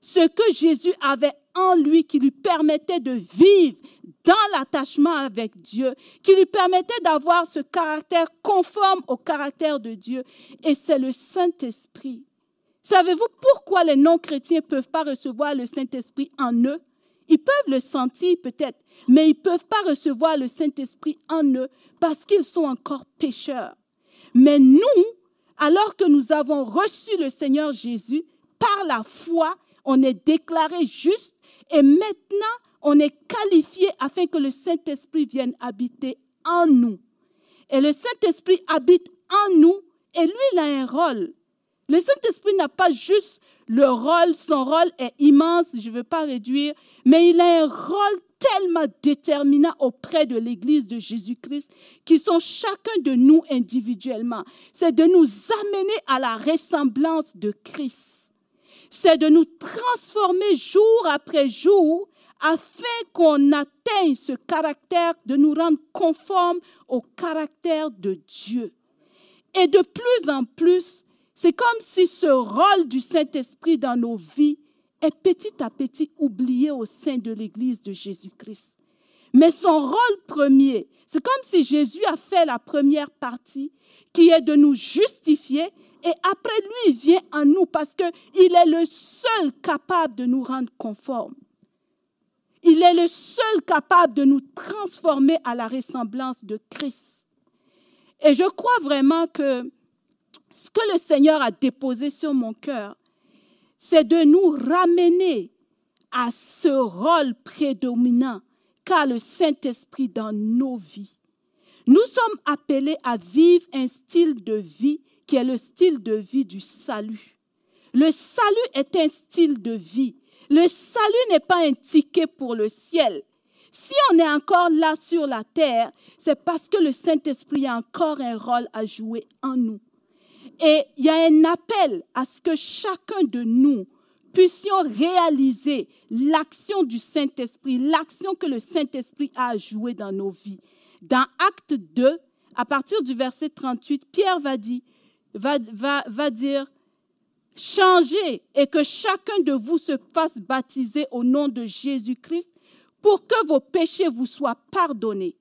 Ce 0.00 0.26
que 0.28 0.55
Jésus 0.55 0.93
avait 1.00 1.35
en 1.59 1.75
lui 1.75 2.05
qui 2.05 2.19
lui 2.19 2.31
permettait 2.31 3.00
de 3.00 3.12
vivre 3.12 3.77
dans 4.25 4.59
l'attachement 4.59 5.15
avec 5.15 5.61
Dieu, 5.61 5.95
qui 6.23 6.35
lui 6.35 6.47
permettait 6.47 7.00
d'avoir 7.03 7.47
ce 7.47 7.61
caractère 7.61 8.27
conforme 8.43 9.03
au 9.09 9.17
caractère 9.17 9.81
de 9.81 9.95
Dieu. 9.95 10.23
Et 10.65 10.75
c'est 10.75 10.99
le 10.99 11.12
Saint-Esprit. 11.12 12.25
Savez-vous 12.83 13.27
pourquoi 13.41 13.85
les 13.85 13.97
non-chrétiens 13.97 14.59
ne 14.59 14.62
peuvent 14.62 14.88
pas 14.88 15.03
recevoir 15.03 15.55
le 15.55 15.67
Saint-Esprit 15.67 16.31
en 16.38 16.53
eux? 16.65 16.81
Ils 17.29 17.38
peuvent 17.38 17.55
le 17.69 17.81
sentir 17.81 18.37
peut-être, 18.43 18.79
mais 19.07 19.27
ils 19.27 19.37
ne 19.37 19.43
peuvent 19.43 19.67
pas 19.67 19.91
recevoir 19.91 20.37
le 20.37 20.49
Saint-Esprit 20.49 21.19
en 21.29 21.45
eux 21.55 21.69
parce 22.00 22.25
qu'ils 22.25 22.45
sont 22.45 22.65
encore 22.65 23.05
pécheurs. 23.19 23.75
Mais 24.35 24.59
nous, 24.59 24.81
alors 25.59 25.97
que 25.97 26.05
nous 26.05 26.33
avons 26.33 26.65
reçu 26.65 27.11
le 27.19 27.29
Seigneur 27.29 27.73
Jésus, 27.73 28.25
par 28.59 28.87
la 28.87 29.03
foi, 29.03 29.55
on 29.85 30.03
est 30.03 30.27
déclaré 30.27 30.87
juste 30.87 31.35
et 31.71 31.83
maintenant 31.83 32.57
on 32.83 32.99
est 32.99 33.14
qualifié 33.26 33.88
afin 33.99 34.26
que 34.26 34.38
le 34.38 34.50
Saint-Esprit 34.50 35.26
vienne 35.26 35.55
habiter 35.61 36.19
en 36.45 36.67
nous. 36.67 36.99
Et 37.71 37.81
le 37.81 37.93
Saint-Esprit 37.93 38.61
habite 38.69 39.09
en 39.31 39.59
nous 39.59 39.81
et 40.14 40.25
lui, 40.25 40.35
il 40.52 40.59
a 40.59 40.64
un 40.64 40.87
rôle. 40.87 41.35
Le 41.88 42.00
Saint-Esprit 42.00 42.55
n'a 42.57 42.69
pas 42.69 42.90
juste 42.90 43.40
le 43.67 43.88
rôle, 43.88 44.35
son 44.35 44.64
rôle 44.64 44.90
est 44.99 45.12
immense, 45.19 45.67
je 45.78 45.90
ne 45.90 45.97
veux 45.97 46.05
pas 46.05 46.25
réduire, 46.25 46.73
mais 47.05 47.31
il 47.31 47.40
a 47.40 47.64
un 47.64 47.67
rôle 47.67 48.21
tellement 48.38 48.87
déterminant 49.02 49.75
auprès 49.78 50.26
de 50.26 50.38
l'Église 50.38 50.87
de 50.87 50.99
Jésus-Christ 50.99 51.71
qui 52.05 52.19
sont 52.19 52.38
chacun 52.38 53.00
de 53.02 53.12
nous 53.12 53.43
individuellement. 53.50 54.45
C'est 54.73 54.95
de 54.95 55.05
nous 55.05 55.26
amener 55.61 55.99
à 56.07 56.19
la 56.19 56.37
ressemblance 56.37 57.37
de 57.37 57.52
Christ. 57.64 58.17
C'est 58.90 59.18
de 59.18 59.29
nous 59.29 59.44
transformer 59.44 60.57
jour 60.57 61.07
après 61.07 61.48
jour 61.48 62.09
afin 62.40 62.85
qu'on 63.12 63.53
atteigne 63.53 64.14
ce 64.14 64.33
caractère, 64.33 65.14
de 65.27 65.37
nous 65.37 65.55
rendre 65.55 65.79
conformes 65.92 66.59
au 66.87 67.01
caractère 67.01 67.90
de 67.90 68.18
Dieu. 68.27 68.72
Et 69.61 69.66
de 69.66 69.81
plus 69.81 70.31
en 70.31 70.44
plus, 70.44 71.05
c'est 71.35 71.53
comme 71.53 71.81
si 71.81 72.07
ce 72.07 72.27
rôle 72.27 72.88
du 72.88 73.01
Saint-Esprit 73.01 73.79
dans 73.79 73.98
nos 73.98 74.16
vies 74.16 74.59
est 75.01 75.14
petit 75.22 75.62
à 75.62 75.70
petit 75.70 76.11
oublié 76.18 76.70
au 76.70 76.85
sein 76.85 77.18
de 77.18 77.33
l'Église 77.33 77.81
de 77.81 77.92
Jésus-Christ. 77.92 78.77
Mais 79.33 79.51
son 79.51 79.81
rôle 79.81 80.18
premier, 80.27 80.88
c'est 81.07 81.22
comme 81.22 81.42
si 81.42 81.62
Jésus 81.62 82.05
a 82.07 82.16
fait 82.16 82.44
la 82.46 82.59
première 82.59 83.11
partie, 83.11 83.72
qui 84.12 84.31
est 84.31 84.40
de 84.40 84.55
nous 84.55 84.74
justifier, 84.74 85.64
et 86.09 86.12
après 86.23 86.61
lui, 86.87 86.92
vient 86.92 87.21
en 87.33 87.44
nous 87.44 87.66
parce 87.66 87.94
qu'il 87.94 88.55
est 88.55 88.66
le 88.66 88.85
seul 88.87 89.53
capable 89.62 90.14
de 90.14 90.25
nous 90.25 90.42
rendre 90.42 90.73
conformes. 90.79 91.35
Il 92.62 92.83
est 92.83 92.94
le 92.94 93.07
seul 93.07 93.62
capable 93.66 94.14
de 94.14 94.25
nous 94.25 94.40
transformer 94.40 95.37
à 95.44 95.55
la 95.55 95.68
ressemblance 95.68 96.44
de 96.44 96.59
Christ. 96.71 97.27
Et 98.21 98.35
je 98.35 98.44
crois 98.44 98.79
vraiment 98.83 99.27
que 99.27 99.71
ce 100.55 100.71
que 100.71 100.92
le 100.92 100.99
Seigneur 100.99 101.42
a 101.42 101.51
déposé 101.51 102.11
sur 102.11 102.35
mon 102.35 102.53
cœur, 102.53 102.97
c'est 103.77 104.05
de 104.05 104.25
nous 104.25 104.51
ramener 104.51 105.53
à 106.11 106.31
ce 106.31 106.68
rôle 106.68 107.35
prédominant 107.44 108.40
qu'a 108.85 109.07
le 109.07 109.18
Saint-Esprit 109.18 110.09
dans 110.09 110.33
nos 110.33 110.77
vies. 110.77 111.16
Nous 111.87 112.05
sommes 112.05 112.40
appelés 112.44 112.97
à 113.05 113.16
vivre 113.18 113.66
un 113.73 113.87
style 113.87 114.42
de 114.42 114.55
vie 114.55 115.01
qui 115.29 115.37
est 115.37 115.45
le 115.45 115.57
style 115.57 116.03
de 116.03 116.14
vie 116.14 116.45
du 116.45 116.59
salut. 116.59 117.37
Le 117.93 118.11
salut 118.11 118.69
est 118.75 118.97
un 118.97 119.09
style 119.09 119.62
de 119.62 119.73
vie. 119.73 120.17
Le 120.51 120.67
salut 120.67 121.31
n'est 121.31 121.38
pas 121.38 121.64
un 121.67 121.75
ticket 121.75 122.27
pour 122.27 122.55
le 122.55 122.69
ciel. 122.69 123.23
Si 123.71 123.95
on 124.11 124.19
est 124.19 124.29
encore 124.29 124.71
là 124.71 124.95
sur 124.99 125.27
la 125.27 125.45
terre, 125.45 125.93
c'est 126.17 126.43
parce 126.43 126.69
que 126.69 126.83
le 126.83 126.91
Saint-Esprit 126.91 127.67
a 127.67 127.77
encore 127.77 128.21
un 128.21 128.37
rôle 128.37 128.67
à 128.73 128.87
jouer 128.87 129.25
en 129.43 129.57
nous. 129.57 129.81
Et 130.64 130.83
il 130.97 131.05
y 131.05 131.09
a 131.11 131.27
un 131.27 131.45
appel 131.45 132.03
à 132.14 132.25
ce 132.25 132.41
que 132.41 132.57
chacun 132.57 133.25
de 133.25 133.43
nous 133.43 133.87
puissions 134.33 134.83
réaliser 134.97 135.88
l'action 136.11 136.83
du 136.85 136.99
Saint-Esprit, 136.99 137.79
l'action 137.79 138.35
que 138.35 138.47
le 138.47 138.59
Saint-Esprit 138.59 139.31
a 139.37 139.51
à 139.51 139.57
jouer 139.59 139.95
dans 139.95 140.12
nos 140.12 140.31
vies. 140.31 140.61
Dans 141.03 141.25
Acte 141.38 141.75
2, 141.75 142.19
à 142.57 142.64
partir 142.64 143.03
du 143.03 143.14
verset 143.14 143.51
38, 143.51 144.07
Pierre 144.11 144.41
va 144.41 144.57
dire, 144.57 144.81
va, 145.35 146.31
dire 146.31 146.67
changez 147.57 148.43
et 148.55 148.67
que 148.67 148.83
chacun 148.83 149.41
de 149.43 149.53
vous 149.53 149.79
se 149.79 149.99
fasse 150.12 150.38
baptiser 150.38 151.07
au 151.11 151.25
nom 151.25 151.49
de 151.49 151.67
Jésus-Christ 151.67 152.51
pour 153.01 153.27
que 153.27 153.47
vos 153.47 153.61
péchés 153.61 154.09
vous 154.09 154.27
soient 154.27 154.59
pardonnés. 154.71 155.37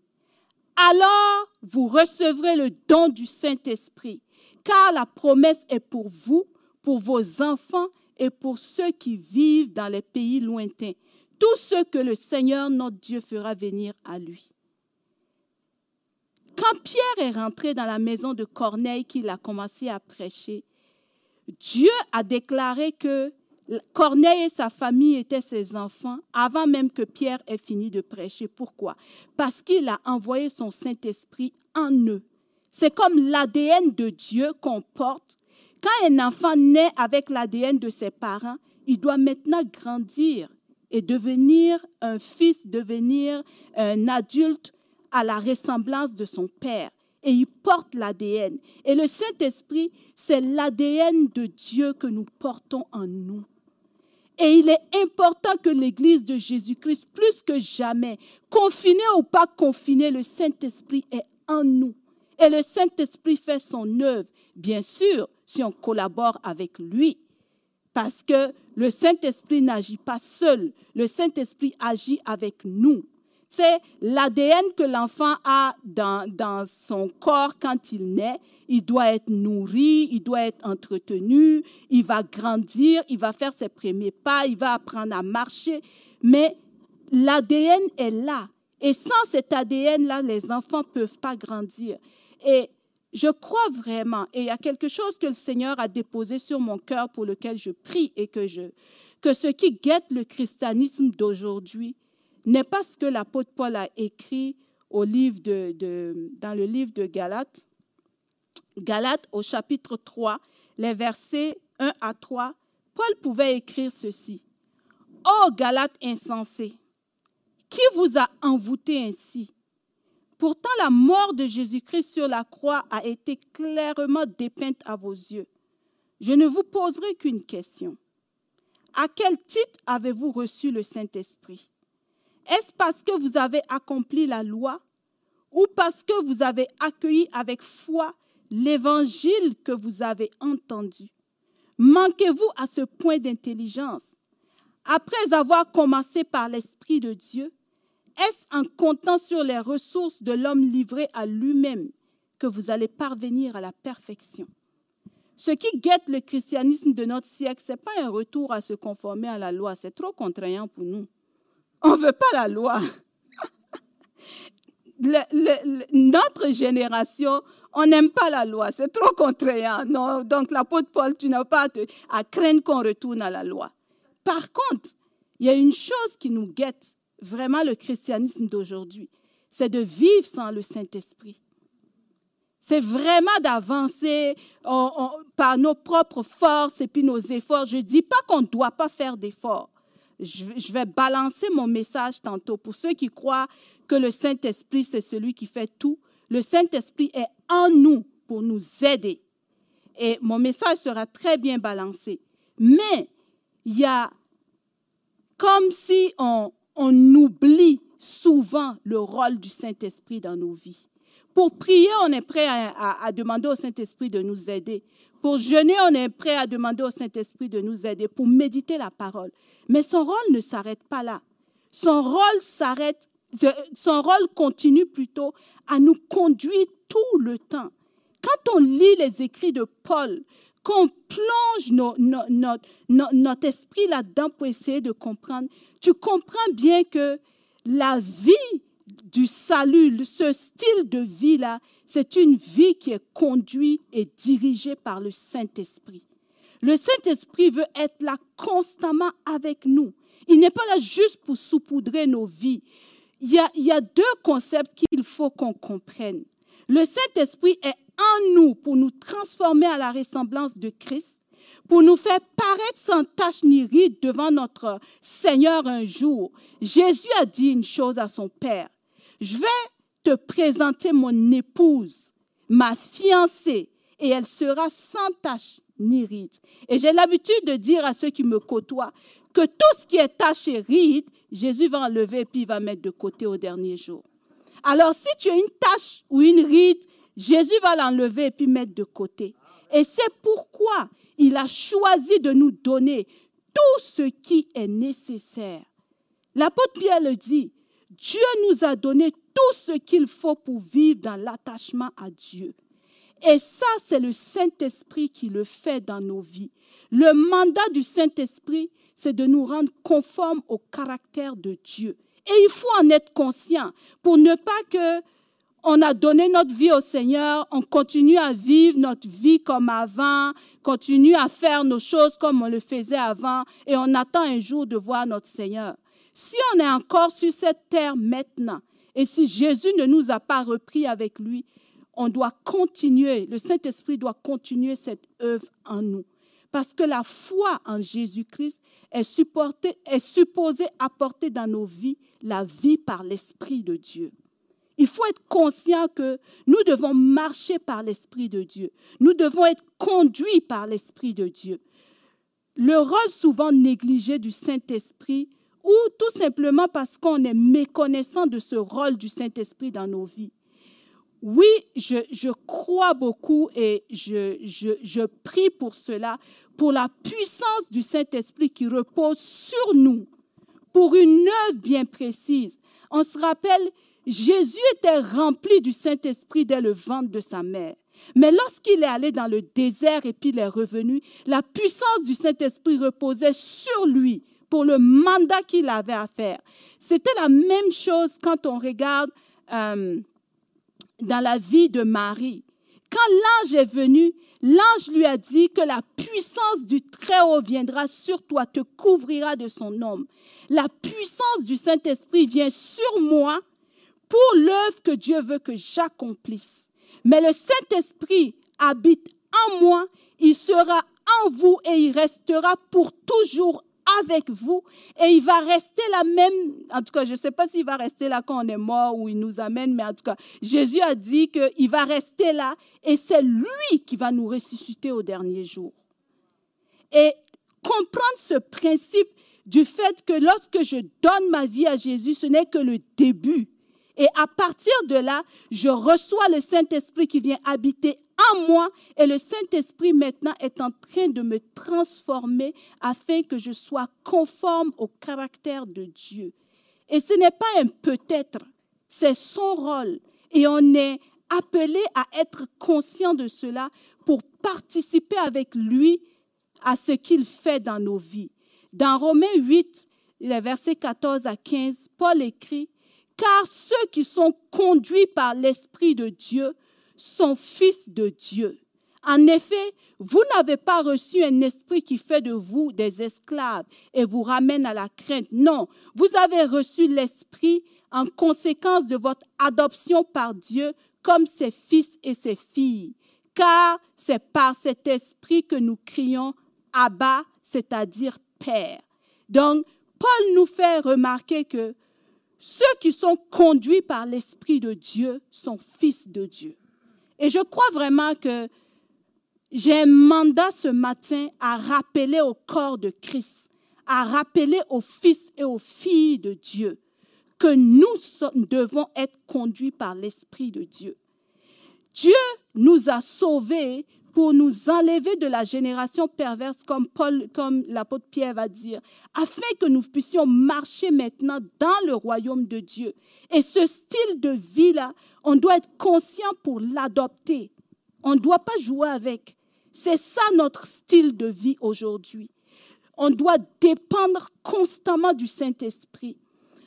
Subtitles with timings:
[0.76, 4.22] Alors vous recevrez le don du Saint-Esprit
[4.64, 6.46] car la promesse est pour vous,
[6.82, 10.94] pour vos enfants et pour ceux qui vivent dans les pays lointains,
[11.40, 14.50] tous ceux que le Seigneur notre Dieu fera venir à lui.
[16.58, 20.64] Quand Pierre est rentré dans la maison de Corneille qu'il a commencé à prêcher,
[21.60, 23.32] Dieu a déclaré que
[23.94, 28.48] Corneille et sa famille étaient ses enfants avant même que Pierre ait fini de prêcher.
[28.48, 28.96] Pourquoi?
[29.36, 32.24] Parce qu'il a envoyé son Saint-Esprit en eux.
[32.72, 35.38] C'est comme l'ADN de Dieu qu'on porte.
[35.82, 40.50] Quand un enfant naît avec l'ADN de ses parents, il doit maintenant grandir
[40.90, 43.44] et devenir un fils, devenir
[43.76, 44.72] un adulte
[45.12, 46.90] à la ressemblance de son père.
[47.24, 48.58] Et il porte l'ADN.
[48.86, 53.44] Et le Saint-Esprit, c'est l'ADN de Dieu que nous portons en nous.
[54.40, 60.12] Et il est important que l'Église de Jésus-Christ, plus que jamais, confinée ou pas confinée,
[60.12, 61.96] le Saint-Esprit est en nous.
[62.40, 67.18] Et le Saint-Esprit fait son œuvre, bien sûr, si on collabore avec lui.
[67.94, 70.72] Parce que le Saint-Esprit n'agit pas seul.
[70.94, 73.06] Le Saint-Esprit agit avec nous.
[73.50, 78.40] C'est l'ADN que l'enfant a dans, dans son corps quand il naît.
[78.68, 83.70] Il doit être nourri, il doit être entretenu, il va grandir, il va faire ses
[83.70, 85.82] premiers pas, il va apprendre à marcher.
[86.22, 86.58] Mais
[87.12, 88.50] l'ADN est là.
[88.82, 91.98] Et sans cet ADN-là, les enfants ne peuvent pas grandir.
[92.46, 92.70] Et
[93.14, 96.60] je crois vraiment, et il y a quelque chose que le Seigneur a déposé sur
[96.60, 98.62] mon cœur pour lequel je prie et que je,
[99.22, 101.96] que ce qui guette le christianisme d'aujourd'hui
[102.52, 104.56] n'est pas ce que l'apôtre Paul a écrit
[104.90, 107.68] au livre de, dans le livre de Galates.
[108.78, 110.40] Galates au chapitre 3,
[110.78, 112.54] les versets 1 à 3,
[112.96, 114.44] Paul pouvait écrire ceci.
[115.26, 116.78] Ô Galates insensés,
[117.70, 119.54] qui vous a envoûté ainsi?
[120.38, 125.48] Pourtant, la mort de Jésus-Christ sur la croix a été clairement dépeinte à vos yeux.
[126.22, 127.98] Je ne vous poserai qu'une question.
[128.94, 131.70] À quel titre avez-vous reçu le Saint-Esprit?
[132.50, 134.80] Est-ce parce que vous avez accompli la loi
[135.52, 138.14] ou parce que vous avez accueilli avec foi
[138.50, 141.10] l'évangile que vous avez entendu?
[141.78, 144.16] Manquez-vous à ce point d'intelligence?
[144.86, 147.52] Après avoir commencé par l'Esprit de Dieu,
[148.18, 151.92] est-ce en comptant sur les ressources de l'homme livré à lui-même
[152.40, 154.48] que vous allez parvenir à la perfection?
[155.36, 158.74] Ce qui guette le christianisme de notre siècle, ce n'est pas un retour à se
[158.74, 161.08] conformer à la loi, c'est trop contraignant pour nous.
[161.82, 162.80] On ne veut pas la loi.
[165.92, 167.42] notre génération,
[167.74, 169.84] on n'aime pas la loi, c'est trop contraignant.
[170.24, 171.68] Donc l'apôtre Paul, tu n'as pas
[172.10, 173.72] à craindre qu'on retourne à la loi.
[174.24, 174.90] Par contre,
[175.40, 179.10] il y a une chose qui nous guette, vraiment le christianisme d'aujourd'hui,
[179.52, 181.40] c'est de vivre sans le Saint-Esprit.
[182.60, 184.36] C'est vraiment d'avancer
[185.36, 187.66] par nos propres forces et puis nos efforts.
[187.66, 189.70] Je ne dis pas qu'on ne doit pas faire d'efforts.
[190.20, 193.48] Je, vais balancer mon message tantôt pour ceux qui croient
[193.88, 196.00] que le Saint-Esprit, c'est celui qui fait tout.
[196.30, 199.22] Le Saint-Esprit est en nous pour nous aider.
[200.00, 202.20] Et mon message sera très bien balancé.
[202.60, 203.10] Mais
[203.66, 204.12] il y a
[205.38, 210.88] comme si on, on oublie souvent le rôle du Saint-Esprit dans nos vies.
[211.38, 214.82] Pour prier, on est prêt à, demander au Saint-Esprit de nous aider.
[215.22, 218.08] Pour jeûner, on est prêt à demander au Saint-Esprit de nous aider.
[218.08, 219.30] Pour méditer la parole.
[219.70, 221.22] Mais son rôle ne s'arrête pas là.
[221.70, 223.08] Son rôle s'arrête,
[223.76, 225.32] son rôle continue plutôt
[225.68, 227.70] à nous conduire tout le temps.
[228.20, 230.24] Quand on lit les écrits de Paul,
[230.64, 231.72] qu'on plonge
[232.90, 235.50] notre esprit là-dedans pour essayer de comprendre,
[235.82, 237.20] tu comprends bien que
[237.64, 238.64] la vie
[239.12, 245.00] du salut, ce style de vie-là, c'est une vie qui est conduite et dirigée par
[245.00, 246.04] le Saint-Esprit.
[246.62, 249.94] Le Saint-Esprit veut être là constamment avec nous.
[250.28, 252.62] Il n'est pas là juste pour saupoudrer nos vies.
[253.22, 256.24] Il y a, il y a deux concepts qu'il faut qu'on comprenne.
[256.68, 261.18] Le Saint-Esprit est en nous pour nous transformer à la ressemblance de Christ
[261.68, 266.32] pour nous faire paraître sans tache ni ride devant notre Seigneur un jour.
[266.62, 268.70] Jésus a dit une chose à son Père.
[269.20, 269.46] Je vais
[270.04, 272.12] te présenter mon épouse,
[272.50, 276.36] ma fiancée, et elle sera sans tache ni ride.
[276.70, 278.94] Et j'ai l'habitude de dire à ceux qui me côtoient
[279.34, 282.60] que tout ce qui est tache et ride, Jésus va enlever et puis il va
[282.60, 284.04] mettre de côté au dernier jour.
[284.64, 286.84] Alors si tu as une tache ou une ride,
[287.16, 289.36] Jésus va l'enlever et puis mettre de côté.
[289.74, 293.06] Et c'est pourquoi il a choisi de nous donner
[293.54, 295.64] tout ce qui est nécessaire.
[296.36, 297.52] L'apôtre Pierre le dit,
[298.00, 302.54] Dieu nous a donné tout ce qu'il faut pour vivre dans l'attachement à Dieu.
[303.28, 306.52] Et ça, c'est le Saint-Esprit qui le fait dans nos vies.
[306.92, 311.98] Le mandat du Saint-Esprit, c'est de nous rendre conformes au caractère de Dieu.
[312.28, 315.02] Et il faut en être conscient pour ne pas que
[315.64, 320.32] on a donné notre vie au Seigneur, on continue à vivre notre vie comme avant,
[320.64, 324.66] continue à faire nos choses comme on le faisait avant, et on attend un jour
[324.66, 325.76] de voir notre Seigneur.
[326.18, 328.60] Si on est encore sur cette terre maintenant,
[328.96, 331.46] et si Jésus ne nous a pas repris avec lui,
[331.94, 336.06] on doit continuer, le Saint-Esprit doit continuer cette œuvre en nous.
[336.52, 338.60] Parce que la foi en Jésus-Christ
[338.92, 339.08] est,
[339.86, 344.12] est supposée apporter dans nos vies la vie par l'Esprit de Dieu.
[344.80, 348.72] Il faut être conscient que nous devons marcher par l'Esprit de Dieu.
[349.00, 351.60] Nous devons être conduits par l'Esprit de Dieu.
[352.56, 355.30] Le rôle souvent négligé du Saint-Esprit,
[355.68, 360.32] ou tout simplement parce qu'on est méconnaissant de ce rôle du Saint-Esprit dans nos vies,
[361.22, 366.18] oui, je, crois beaucoup et je, je, je prie pour cela,
[366.56, 370.08] pour la puissance du Saint-Esprit qui repose sur nous,
[370.72, 372.58] pour une œuvre bien précise.
[372.90, 373.70] On se rappelle,
[374.06, 377.76] Jésus était rempli du Saint-Esprit dès le ventre de sa mère.
[378.16, 382.14] Mais lorsqu'il est allé dans le désert et puis il est revenu, la puissance du
[382.14, 386.40] Saint-Esprit reposait sur lui pour le mandat qu'il avait à faire.
[386.80, 389.12] C'était la même chose quand on regarde
[389.52, 390.00] euh,
[391.02, 392.44] dans la vie de Marie.
[392.90, 398.24] Quand l'ange est venu, l'ange lui a dit que la puissance du Très-Haut viendra sur
[398.24, 400.06] toi, te couvrira de son homme.
[400.50, 403.40] La puissance du Saint-Esprit vient sur moi
[404.08, 406.70] pour l'œuvre que Dieu veut que j'accomplisse.
[407.04, 409.10] Mais le Saint-Esprit habite
[409.48, 409.86] en moi,
[410.20, 410.82] il sera
[411.24, 413.64] en vous et il restera pour toujours
[414.02, 414.64] avec vous
[415.02, 417.76] et il va rester là même, en tout cas, je ne sais pas s'il va
[417.76, 420.82] rester là quand on est mort ou il nous amène, mais en tout cas, Jésus
[420.82, 425.46] a dit qu'il va rester là et c'est lui qui va nous ressusciter au dernier
[425.46, 425.74] jour.
[426.92, 427.14] Et
[427.64, 429.08] comprendre ce principe
[429.46, 433.48] du fait que lorsque je donne ma vie à Jésus, ce n'est que le début.
[433.98, 437.98] Et à partir de là, je reçois le Saint-Esprit qui vient habiter
[438.32, 443.52] en moi et le Saint-Esprit maintenant est en train de me transformer afin que je
[443.52, 446.32] sois conforme au caractère de Dieu.
[446.90, 448.40] Et ce n'est pas un peut-être,
[448.88, 450.00] c'est son rôle.
[450.32, 453.70] Et on est appelé à être conscient de cela
[454.06, 456.00] pour participer avec lui
[456.64, 458.32] à ce qu'il fait dans nos vies.
[458.74, 459.88] Dans Romains 8,
[460.22, 462.70] les versets 14 à 15, Paul écrit,
[463.18, 466.56] car ceux qui sont conduits par l'Esprit de Dieu
[466.96, 468.60] sont fils de Dieu.
[469.04, 474.04] En effet, vous n'avez pas reçu un esprit qui fait de vous des esclaves et
[474.04, 475.32] vous ramène à la crainte.
[475.32, 481.98] Non, vous avez reçu l'esprit en conséquence de votre adoption par Dieu comme ses fils
[482.04, 482.96] et ses filles.
[483.34, 486.34] Car c'est par cet esprit que nous crions
[486.74, 488.82] Abba, c'est-à-dire Père.
[489.30, 489.66] Donc,
[489.98, 491.74] Paul nous fait remarquer que
[492.40, 496.56] ceux qui sont conduits par l'Esprit de Dieu sont fils de Dieu.
[497.20, 498.48] Et je crois vraiment que
[499.52, 503.50] j'ai un mandat ce matin à rappeler au corps de Christ,
[503.86, 506.80] à rappeler aux fils et aux filles de Dieu
[507.40, 507.86] que nous
[508.48, 510.98] devons être conduits par l'Esprit de Dieu.
[511.94, 512.14] Dieu
[512.54, 513.86] nous a sauvés
[514.18, 518.82] pour nous enlever de la génération perverse, comme Paul, comme l'apôtre Pierre va dire,
[519.14, 522.96] afin que nous puissions marcher maintenant dans le royaume de Dieu.
[523.30, 527.52] Et ce style de vie-là, on doit être conscient pour l'adopter.
[528.02, 529.38] On ne doit pas jouer avec.
[529.72, 532.32] C'est ça notre style de vie aujourd'hui.
[532.98, 536.18] On doit dépendre constamment du Saint-Esprit.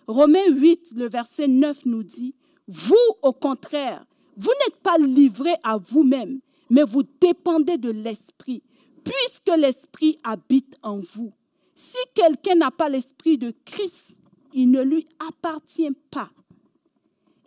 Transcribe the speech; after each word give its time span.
Romains 0.06 0.50
8, 0.50 0.92
le 0.94 1.08
verset 1.08 1.48
9 1.48 1.86
nous 1.86 2.04
dit, 2.04 2.32
vous, 2.68 2.94
au 3.22 3.32
contraire, 3.32 4.06
vous 4.36 4.52
n'êtes 4.64 4.76
pas 4.76 4.98
livrés 4.98 5.56
à 5.64 5.78
vous-même, 5.78 6.38
mais 6.70 6.84
vous 6.84 7.02
dépendez 7.20 7.76
de 7.76 7.90
l'Esprit, 7.90 8.62
puisque 9.04 9.56
l'Esprit 9.56 10.18
habite 10.22 10.76
en 10.82 11.00
vous. 11.00 11.32
Si 11.74 11.98
quelqu'un 12.14 12.54
n'a 12.54 12.70
pas 12.70 12.88
l'Esprit 12.88 13.36
de 13.36 13.52
Christ, 13.64 14.20
il 14.54 14.70
ne 14.70 14.82
lui 14.82 15.06
appartient 15.28 15.90
pas. 16.10 16.30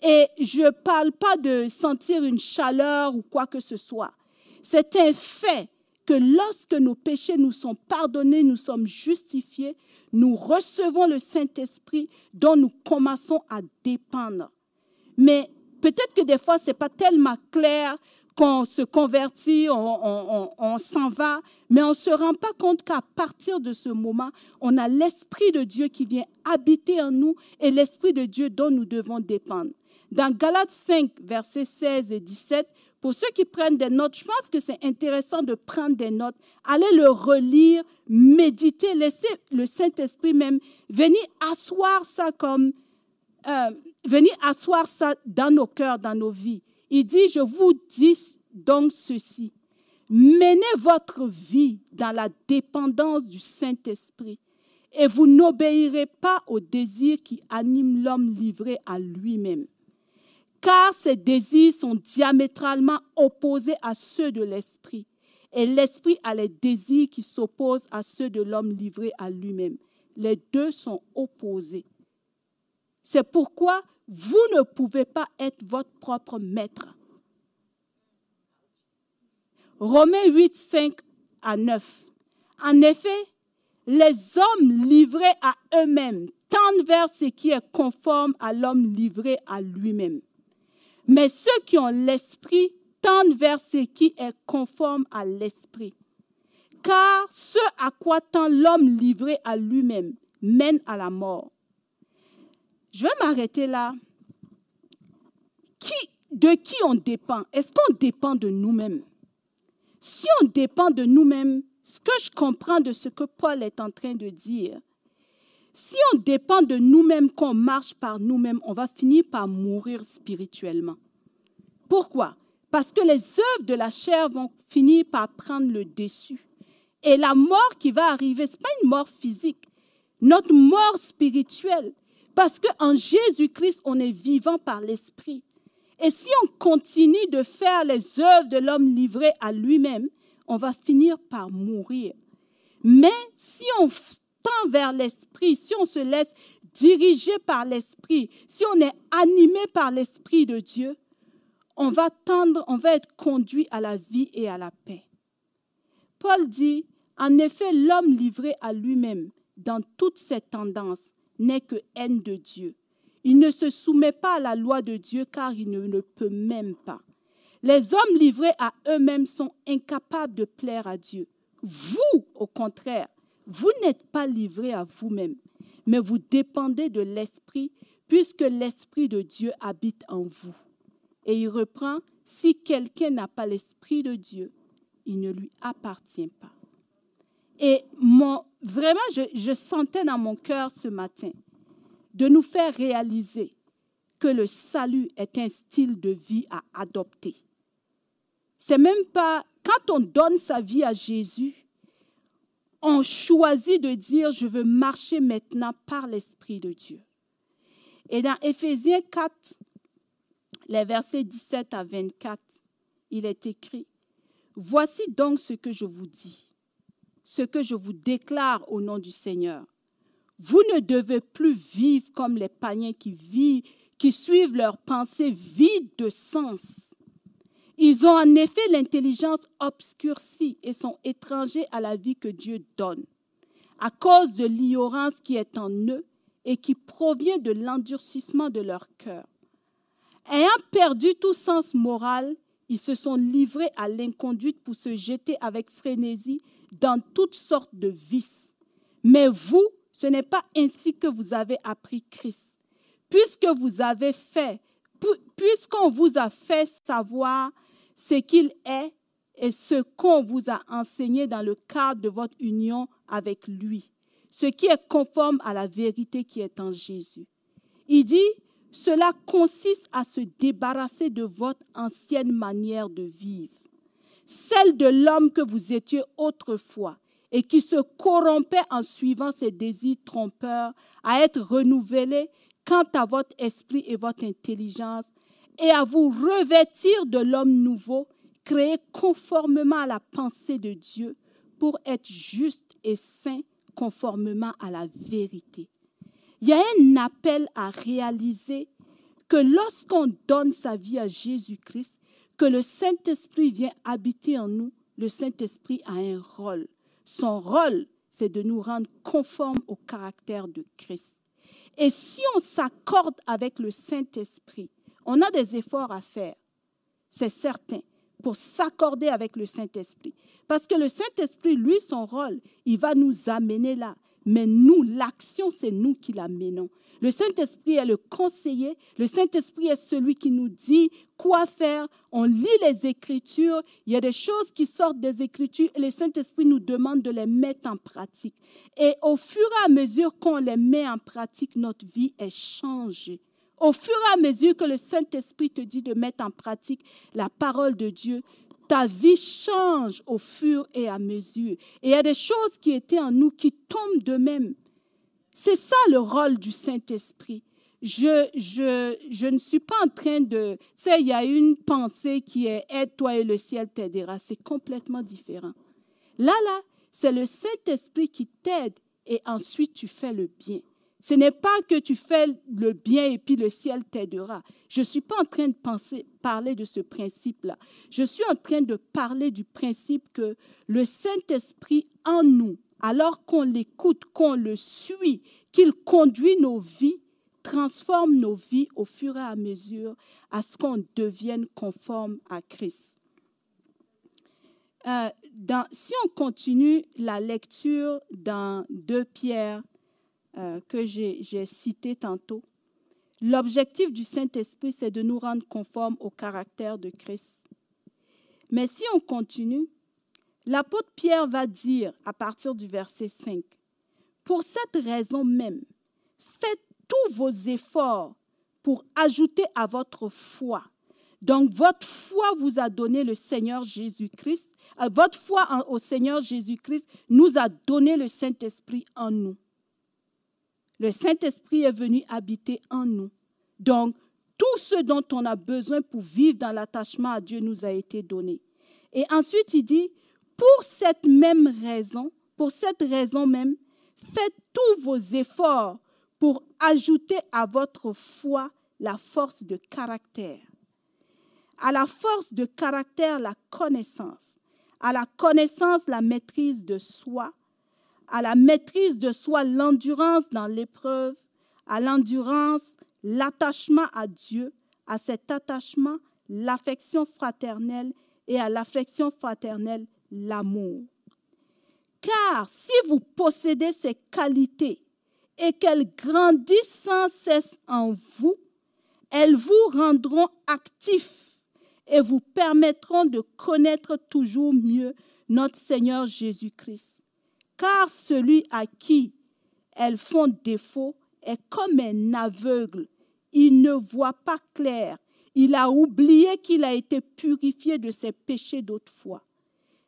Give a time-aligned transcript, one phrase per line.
[0.02, 4.14] Et je ne parle pas de sentir une chaleur ou quoi que ce soit.
[4.62, 5.70] C'est un fait
[6.06, 9.78] que lorsque nos péchés nous sont pardonnés, nous sommes justifiés,
[10.12, 14.52] nous recevons le Saint-Esprit dont nous commençons à dépendre.
[15.16, 15.50] Mais
[15.82, 17.98] peut-être que des fois, ce n'est pas tellement clair
[18.36, 23.60] qu'on se convertit, on, s'en va, mais on ne se rend pas compte qu'à partir
[23.60, 24.30] de ce moment,
[24.62, 28.72] on a l'Esprit de Dieu qui vient habiter en nous et l'Esprit de Dieu dont
[28.72, 29.72] nous devons dépendre.
[30.12, 32.68] Dans Galates 5, versets 16 et 17,
[33.02, 36.36] pour ceux qui prennent des notes, je pense que c'est intéressant de prendre des notes,
[36.64, 42.72] allez le relire, méditer, laisser le Saint-Esprit même venir asseoir ça comme,
[43.46, 43.72] euh,
[44.08, 46.62] venir asseoir ça dans nos cœurs, dans nos vies.
[46.90, 49.52] Il dit, je vous dis donc ceci.
[50.10, 54.40] Menez votre vie dans la dépendance du Saint-Esprit
[54.94, 59.66] et vous n'obéirez pas aux désirs qui animent l'homme livré à lui-même.
[60.62, 65.06] Car ces désirs sont diamétralement opposés à ceux de l'Esprit.
[65.52, 69.78] Et l'Esprit a les désirs qui s'opposent à ceux de l'homme livré à lui-même.
[70.16, 71.86] Les deux sont opposés.
[73.04, 76.88] C'est pourquoi vous ne pouvez pas être votre propre maître.
[79.80, 80.94] Romains 8, 5
[81.42, 82.04] à 9.
[82.64, 83.10] En effet,
[83.88, 89.62] les hommes livrés à eux-mêmes tendent vers ce qui est conforme à l'homme livré à
[89.62, 90.22] lui-même.
[91.08, 95.94] Mais ceux qui ont l'esprit tendent vers ce qui est conforme à l'esprit.
[96.82, 101.53] Car ce à quoi tend l'homme livré à lui-même mène à la mort.
[102.94, 103.94] Je vais m'arrêter là.
[105.80, 107.42] Qui, de qui on dépend?
[107.52, 109.02] Est-ce qu'on dépend de nous-mêmes?
[110.00, 113.90] Si on dépend de nous-mêmes, ce que je comprends de ce que Paul est en
[113.90, 114.80] train de dire,
[115.74, 120.98] si on dépend de nous-mêmes, qu'on marche par nous-mêmes, on va finir par mourir spirituellement.
[121.90, 122.36] Pourquoi?
[122.70, 126.46] Parce que les œuvres de la chair vont finir par prendre le dessus.
[127.02, 129.68] Et la mort qui va arriver, ce n'est pas une mort physique,
[130.22, 131.92] notre mort spirituelle.
[132.36, 135.44] Parce qu'en Jésus-Christ, on est vivant par l'Esprit.
[136.02, 140.10] Et si on continue de faire les œuvres de l'homme livré à lui-même,
[140.48, 142.14] on va finir par mourir.
[142.84, 146.34] Mais si on tend vers l'Esprit, si on se laisse
[146.74, 150.98] diriger par l'Esprit, si on est animé par l'Esprit de Dieu,
[151.78, 155.06] on va tendre, on va être conduit à la vie et à la paix.
[156.20, 156.86] Paul dit,
[157.18, 162.76] en effet, l'homme livré à lui-même dans toutes ses tendances n'est que haine de Dieu.
[163.24, 166.30] Il ne se soumet pas à la loi de Dieu car il ne le peut
[166.30, 167.02] même pas.
[167.62, 171.28] Les hommes livrés à eux-mêmes sont incapables de plaire à Dieu.
[171.62, 173.08] Vous, au contraire,
[173.48, 175.36] vous n'êtes pas livrés à vous-même,
[175.86, 177.72] mais vous dépendez de l'Esprit,
[178.08, 180.54] puisque l'Esprit de Dieu habite en vous.
[181.26, 184.52] Et il reprend, si quelqu'un n'a pas l'Esprit de Dieu,
[185.06, 186.52] il ne lui appartient pas.
[187.64, 187.82] Et
[188.62, 191.32] vraiment, je, je sentais dans mon cœur ce matin
[192.14, 193.56] de nous faire réaliser
[194.20, 197.38] que le salut est un style de vie à adopter.
[198.60, 201.56] C'est même pas quand on donne sa vie à Jésus,
[202.82, 207.00] on choisit de dire je veux marcher maintenant par l'esprit de Dieu.
[208.10, 209.34] Et dans Éphésiens 4,
[210.68, 212.42] les versets 17 à 24,
[213.10, 213.88] il est écrit
[214.58, 216.50] Voici donc ce que je vous dis,
[217.24, 219.66] ce que je vous déclare au nom du Seigneur.
[220.40, 223.64] Vous ne devez plus vivre comme les païens qui vivent,
[223.98, 226.96] qui suivent leurs pensées vides de sens.
[227.78, 233.04] Ils ont en effet l'intelligence obscurcie et sont étrangers à la vie que Dieu donne,
[233.80, 236.06] à cause de l'ignorance qui est en eux
[236.46, 239.26] et qui provient de l'endurcissement de leur cœur.
[240.32, 242.36] Ayant perdu tout sens moral,
[242.70, 246.42] ils se sont livrés à l'inconduite pour se jeter avec frénésie
[246.80, 248.54] dans toutes sortes de vices.
[249.04, 252.60] Mais vous, ce n'est pas ainsi que vous avez appris Christ.
[253.10, 254.60] Puisque vous avez fait,
[255.36, 257.52] puisqu'on vous a fait savoir
[257.96, 258.94] ce qu'il est
[259.36, 263.90] et ce qu'on vous a enseigné dans le cadre de votre union avec lui,
[264.30, 267.28] ce qui est conforme à la vérité qui est en Jésus.
[267.88, 268.18] Il dit,
[268.72, 273.54] cela consiste à se débarrasser de votre ancienne manière de vivre,
[274.26, 276.98] celle de l'homme que vous étiez autrefois
[277.32, 280.72] et qui se corrompait en suivant ses désirs trompeurs,
[281.04, 282.30] à être renouvelé
[282.66, 285.04] quant à votre esprit et votre intelligence,
[285.60, 288.08] et à vous revêtir de l'homme nouveau,
[288.44, 291.16] créé conformément à la pensée de Dieu,
[291.58, 293.42] pour être juste et saint
[293.74, 295.68] conformément à la vérité.
[296.40, 298.68] Il y a un appel à réaliser
[299.28, 301.98] que lorsqu'on donne sa vie à Jésus-Christ,
[302.38, 306.68] que le Saint-Esprit vient habiter en nous, le Saint-Esprit a un rôle.
[307.06, 311.20] Son rôle, c'est de nous rendre conformes au caractère de Christ.
[311.78, 314.70] Et si on s'accorde avec le Saint-Esprit,
[315.06, 316.36] on a des efforts à faire,
[317.10, 317.82] c'est certain,
[318.22, 320.14] pour s'accorder avec le Saint-Esprit.
[320.48, 323.96] Parce que le Saint-Esprit, lui, son rôle, il va nous amener là.
[324.26, 326.70] Mais nous, l'action, c'est nous qui l'amenons.
[327.02, 328.78] Le Saint-Esprit est le conseiller.
[328.98, 331.88] Le Saint-Esprit est celui qui nous dit quoi faire.
[332.12, 333.62] On lit les Écritures.
[333.86, 337.12] Il y a des choses qui sortent des Écritures et le Saint-Esprit nous demande de
[337.12, 338.36] les mettre en pratique.
[338.78, 343.20] Et au fur et à mesure qu'on les met en pratique, notre vie est changée.
[343.60, 346.84] Au fur et à mesure que le Saint-Esprit te dit de mettre en pratique
[347.14, 348.22] la parole de Dieu,
[348.68, 351.54] ta vie change au fur et à mesure.
[351.82, 354.56] Et il y a des choses qui étaient en nous qui tombent de même.
[355.34, 357.44] C'est ça le rôle du Saint-Esprit.
[357.82, 360.56] Je, je, je ne suis pas en train de...
[360.56, 364.20] Tu sais, il y a une pensée qui est aide-toi et le ciel t'aidera.
[364.20, 365.52] C'est complètement différent.
[366.18, 366.60] Là, là,
[366.92, 370.60] c'est le Saint-Esprit qui t'aide et ensuite tu fais le bien.
[371.04, 374.42] Ce n'est pas que tu fais le bien et puis le ciel t'aidera.
[374.70, 377.58] Je ne suis pas en train de penser, parler de ce principe-là.
[377.92, 383.42] Je suis en train de parler du principe que le Saint-Esprit en nous, alors qu'on
[383.42, 385.22] l'écoute, qu'on le suit,
[385.52, 387.02] qu'il conduit nos vies,
[387.44, 389.98] transforme nos vies au fur et à mesure
[390.32, 392.98] à ce qu'on devienne conforme à Christ.
[394.88, 395.10] Euh,
[395.74, 399.62] si on continue la lecture dans 2 Pierre
[400.38, 402.42] euh, que j'ai cité tantôt.
[403.22, 407.36] L'objectif du Saint-Esprit, c'est de nous rendre conformes au caractère de Christ.
[408.50, 409.68] Mais si on continue,
[410.46, 413.44] l'apôtre Pierre va dire à partir du verset 5,
[414.24, 415.62] Pour cette raison même,
[416.18, 418.16] faites tous vos efforts
[418.62, 420.64] pour ajouter à votre foi.
[421.22, 424.54] Donc, votre foi vous a donné le Seigneur Jésus-Christ.
[424.82, 429.38] Euh, votre foi au Seigneur Jésus-Christ nous a donné le Saint-Esprit en nous.
[430.84, 433.10] Le Saint-Esprit est venu habiter en nous.
[433.58, 433.96] Donc,
[434.38, 438.04] tout ce dont on a besoin pour vivre dans l'attachement à Dieu nous a été
[438.04, 438.42] donné.
[438.92, 439.90] Et ensuite, il dit,
[440.36, 443.56] pour cette même raison, pour cette raison même,
[443.96, 445.80] faites tous vos efforts
[446.20, 450.46] pour ajouter à votre foi la force de caractère.
[451.60, 454.36] À la force de caractère, la connaissance.
[454.82, 457.32] À la connaissance, la maîtrise de soi
[458.08, 461.16] à la maîtrise de soi, l'endurance dans l'épreuve,
[461.68, 464.54] à l'endurance, l'attachement à Dieu,
[464.88, 465.98] à cet attachement,
[466.30, 467.94] l'affection fraternelle
[468.28, 470.84] et à l'affection fraternelle, l'amour.
[472.02, 474.80] Car si vous possédez ces qualités
[475.38, 478.36] et qu'elles grandissent sans cesse en vous,
[479.10, 481.40] elles vous rendront actifs
[481.88, 484.94] et vous permettront de connaître toujours mieux
[485.30, 487.03] notre Seigneur Jésus-Christ
[487.64, 489.14] car celui à qui
[489.74, 492.90] elles font défaut est comme un aveugle.
[493.32, 494.98] Il ne voit pas clair.
[495.34, 499.24] Il a oublié qu'il a été purifié de ses péchés d'autrefois.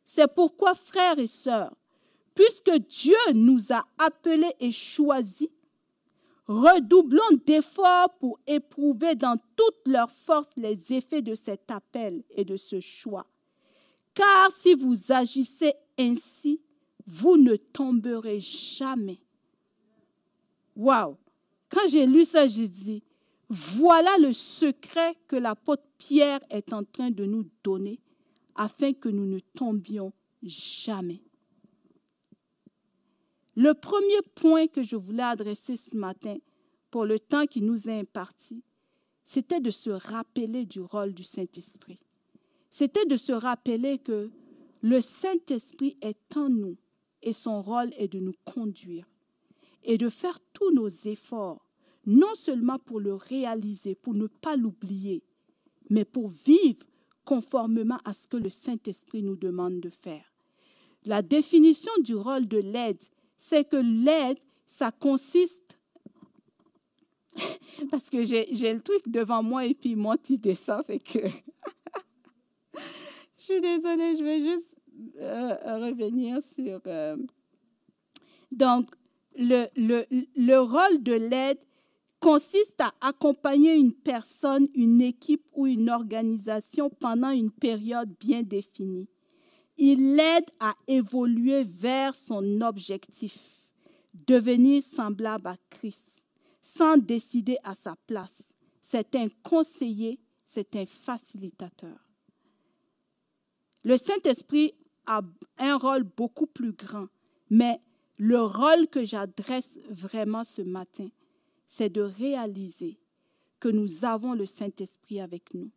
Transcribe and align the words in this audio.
C'est 0.06 0.32
pourquoi, 0.34 0.74
frères 0.74 1.18
et 1.18 1.26
sœurs, 1.26 1.76
puisque 2.34 2.74
Dieu 2.88 3.32
nous 3.34 3.70
a 3.70 3.84
appelés 3.98 4.54
et 4.58 4.72
choisis, 4.72 5.50
redoublons 6.46 7.36
d'efforts 7.44 8.16
pour 8.18 8.40
éprouver 8.46 9.16
dans 9.16 9.36
toute 9.54 9.86
leur 9.86 10.10
force 10.10 10.48
les 10.56 10.94
effets 10.94 11.20
de 11.20 11.34
cet 11.34 11.70
appel 11.70 12.22
et 12.30 12.44
de 12.46 12.56
ce 12.56 12.80
choix. 12.80 13.26
Car 14.14 14.50
si 14.50 14.72
vous 14.72 15.12
agissez 15.12 15.74
ainsi, 15.98 16.62
vous 17.06 17.36
ne 17.36 17.56
tomberez 17.56 18.40
jamais. 18.40 19.20
Waouh! 20.74 21.16
Quand 21.68 21.88
j'ai 21.88 22.06
lu 22.06 22.24
ça, 22.24 22.46
j'ai 22.46 22.68
dit, 22.68 23.02
voilà 23.48 24.10
le 24.20 24.32
secret 24.32 25.14
que 25.28 25.36
l'apôtre 25.36 25.84
Pierre 25.98 26.40
est 26.50 26.72
en 26.72 26.84
train 26.84 27.10
de 27.10 27.24
nous 27.24 27.48
donner 27.62 28.00
afin 28.54 28.92
que 28.92 29.08
nous 29.08 29.26
ne 29.26 29.38
tombions 29.38 30.12
jamais. 30.42 31.22
Le 33.54 33.72
premier 33.72 34.20
point 34.34 34.66
que 34.66 34.82
je 34.82 34.96
voulais 34.96 35.22
adresser 35.22 35.76
ce 35.76 35.96
matin, 35.96 36.36
pour 36.90 37.04
le 37.04 37.18
temps 37.18 37.46
qui 37.46 37.62
nous 37.62 37.88
est 37.88 38.00
imparti, 38.00 38.62
c'était 39.24 39.60
de 39.60 39.70
se 39.70 39.90
rappeler 39.90 40.64
du 40.64 40.80
rôle 40.80 41.14
du 41.14 41.24
Saint-Esprit. 41.24 41.98
C'était 42.70 43.06
de 43.06 43.16
se 43.16 43.32
rappeler 43.32 43.98
que 43.98 44.30
le 44.82 45.00
Saint-Esprit 45.00 45.96
est 46.00 46.36
en 46.36 46.48
nous 46.48 46.76
et 47.22 47.32
son 47.32 47.62
rôle 47.62 47.90
est 47.96 48.08
de 48.08 48.20
nous 48.20 48.34
conduire 48.44 49.06
et 49.82 49.98
de 49.98 50.08
faire 50.08 50.38
tous 50.52 50.72
nos 50.72 50.88
efforts, 50.88 51.64
non 52.06 52.34
seulement 52.34 52.78
pour 52.78 53.00
le 53.00 53.14
réaliser, 53.14 53.94
pour 53.94 54.14
ne 54.14 54.26
pas 54.26 54.56
l'oublier, 54.56 55.22
mais 55.88 56.04
pour 56.04 56.28
vivre 56.28 56.84
conformément 57.24 57.98
à 58.04 58.12
ce 58.12 58.28
que 58.28 58.36
le 58.36 58.50
Saint-Esprit 58.50 59.22
nous 59.22 59.36
demande 59.36 59.80
de 59.80 59.90
faire. 59.90 60.32
La 61.04 61.22
définition 61.22 61.92
du 62.02 62.14
rôle 62.14 62.48
de 62.48 62.58
l'aide, 62.58 63.02
c'est 63.38 63.68
que 63.68 63.76
l'aide, 63.76 64.38
ça 64.66 64.90
consiste 64.90 65.80
parce 67.90 68.10
que 68.10 68.24
j'ai 68.24 68.72
le 68.72 68.80
truc 68.80 69.08
devant 69.08 69.42
moi 69.42 69.66
et 69.66 69.74
puis 69.74 69.94
mon 69.94 70.16
petit 70.16 70.38
dessin 70.38 70.82
fait 70.82 70.98
que 70.98 71.18
je 73.38 73.44
suis 73.44 73.60
désolée, 73.60 74.16
je 74.16 74.24
vais 74.24 74.40
juste 74.40 74.75
revenir 75.18 76.40
sur... 76.56 76.80
Euh, 76.86 77.16
donc, 78.50 78.90
le, 79.36 79.66
le, 79.76 80.04
le 80.36 80.58
rôle 80.60 81.02
de 81.02 81.12
l'aide 81.12 81.58
consiste 82.20 82.80
à 82.80 82.92
accompagner 83.00 83.74
une 83.74 83.92
personne, 83.92 84.68
une 84.74 85.00
équipe 85.02 85.44
ou 85.52 85.66
une 85.66 85.90
organisation 85.90 86.88
pendant 86.88 87.30
une 87.30 87.50
période 87.50 88.14
bien 88.18 88.42
définie. 88.42 89.08
Il 89.76 90.16
l'aide 90.16 90.46
à 90.58 90.74
évoluer 90.86 91.64
vers 91.64 92.14
son 92.14 92.62
objectif, 92.62 93.38
devenir 94.26 94.82
semblable 94.82 95.48
à 95.48 95.56
Christ, 95.68 96.24
sans 96.62 96.96
décider 96.96 97.58
à 97.62 97.74
sa 97.74 97.94
place. 98.06 98.54
C'est 98.80 99.14
un 99.16 99.28
conseiller, 99.42 100.18
c'est 100.46 100.74
un 100.76 100.86
facilitateur. 100.86 101.98
Le 103.84 103.96
Saint-Esprit 103.96 104.74
un 105.06 105.76
rôle 105.76 106.04
beaucoup 106.04 106.46
plus 106.46 106.72
grand. 106.72 107.08
Mais 107.50 107.80
le 108.18 108.42
rôle 108.42 108.88
que 108.88 109.04
j'adresse 109.04 109.78
vraiment 109.90 110.44
ce 110.44 110.62
matin, 110.62 111.08
c'est 111.66 111.90
de 111.90 112.00
réaliser 112.00 112.98
que 113.60 113.68
nous 113.68 114.04
avons 114.04 114.34
le 114.34 114.46
Saint-Esprit 114.46 115.20
avec 115.20 115.54
nous, 115.54 115.70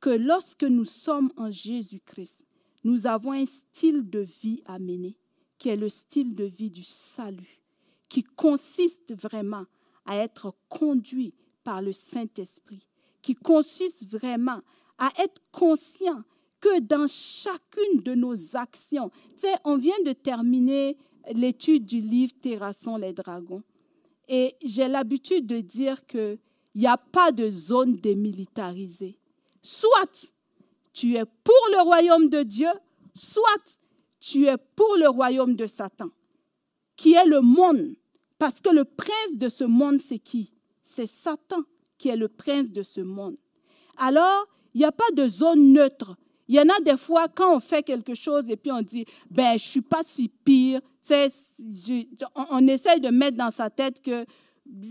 que 0.00 0.10
lorsque 0.10 0.64
nous 0.64 0.84
sommes 0.84 1.30
en 1.36 1.50
Jésus-Christ, 1.50 2.46
nous 2.84 3.06
avons 3.06 3.32
un 3.32 3.44
style 3.44 4.08
de 4.08 4.20
vie 4.20 4.62
à 4.66 4.78
mener, 4.78 5.16
qui 5.58 5.68
est 5.68 5.76
le 5.76 5.88
style 5.88 6.34
de 6.34 6.44
vie 6.44 6.70
du 6.70 6.84
salut, 6.84 7.60
qui 8.08 8.22
consiste 8.22 9.14
vraiment 9.14 9.66
à 10.06 10.16
être 10.16 10.54
conduit 10.68 11.34
par 11.64 11.82
le 11.82 11.92
Saint-Esprit, 11.92 12.86
qui 13.20 13.34
consiste 13.34 14.06
vraiment 14.06 14.62
à 14.96 15.10
être 15.18 15.42
conscient 15.52 16.22
que 16.60 16.80
dans 16.80 17.06
chacune 17.06 18.00
de 18.02 18.14
nos 18.14 18.56
actions, 18.56 19.10
tu 19.36 19.46
sais, 19.46 19.54
on 19.64 19.76
vient 19.76 20.00
de 20.04 20.12
terminer 20.12 20.96
l'étude 21.32 21.84
du 21.84 22.00
livre 22.00 22.32
Terrassons 22.40 22.96
les 22.96 23.12
dragons. 23.12 23.62
Et 24.28 24.54
j'ai 24.62 24.88
l'habitude 24.88 25.46
de 25.46 25.60
dire 25.60 26.06
qu'il 26.06 26.38
n'y 26.74 26.86
a 26.86 26.96
pas 26.96 27.32
de 27.32 27.48
zone 27.48 27.96
démilitarisée. 27.96 29.18
Soit 29.62 30.32
tu 30.92 31.16
es 31.16 31.24
pour 31.24 31.68
le 31.72 31.82
royaume 31.82 32.28
de 32.28 32.42
Dieu, 32.42 32.68
soit 33.14 33.78
tu 34.20 34.46
es 34.46 34.56
pour 34.76 34.96
le 34.96 35.08
royaume 35.08 35.54
de 35.54 35.66
Satan, 35.66 36.10
qui 36.96 37.14
est 37.14 37.24
le 37.24 37.40
monde. 37.40 37.94
Parce 38.38 38.60
que 38.60 38.70
le 38.70 38.84
prince 38.84 39.34
de 39.34 39.48
ce 39.48 39.64
monde, 39.64 39.98
c'est 39.98 40.18
qui? 40.18 40.52
C'est 40.84 41.06
Satan 41.06 41.62
qui 41.96 42.08
est 42.08 42.16
le 42.16 42.28
prince 42.28 42.70
de 42.70 42.82
ce 42.82 43.00
monde. 43.00 43.36
Alors, 43.96 44.46
il 44.74 44.78
n'y 44.78 44.84
a 44.84 44.92
pas 44.92 45.10
de 45.14 45.28
zone 45.28 45.72
neutre. 45.72 46.16
Il 46.48 46.54
y 46.54 46.60
en 46.60 46.68
a 46.68 46.80
des 46.80 46.96
fois, 46.96 47.28
quand 47.28 47.56
on 47.56 47.60
fait 47.60 47.82
quelque 47.82 48.14
chose 48.14 48.48
et 48.48 48.56
puis 48.56 48.72
on 48.72 48.80
dit, 48.80 49.04
ben, 49.30 49.58
je 49.58 49.64
suis 49.64 49.82
pas 49.82 50.00
si 50.02 50.28
pire, 50.28 50.80
on, 51.10 52.46
on 52.50 52.66
essaye 52.66 53.00
de 53.00 53.10
mettre 53.10 53.36
dans 53.36 53.50
sa 53.50 53.70
tête 53.70 54.02
que 54.02 54.24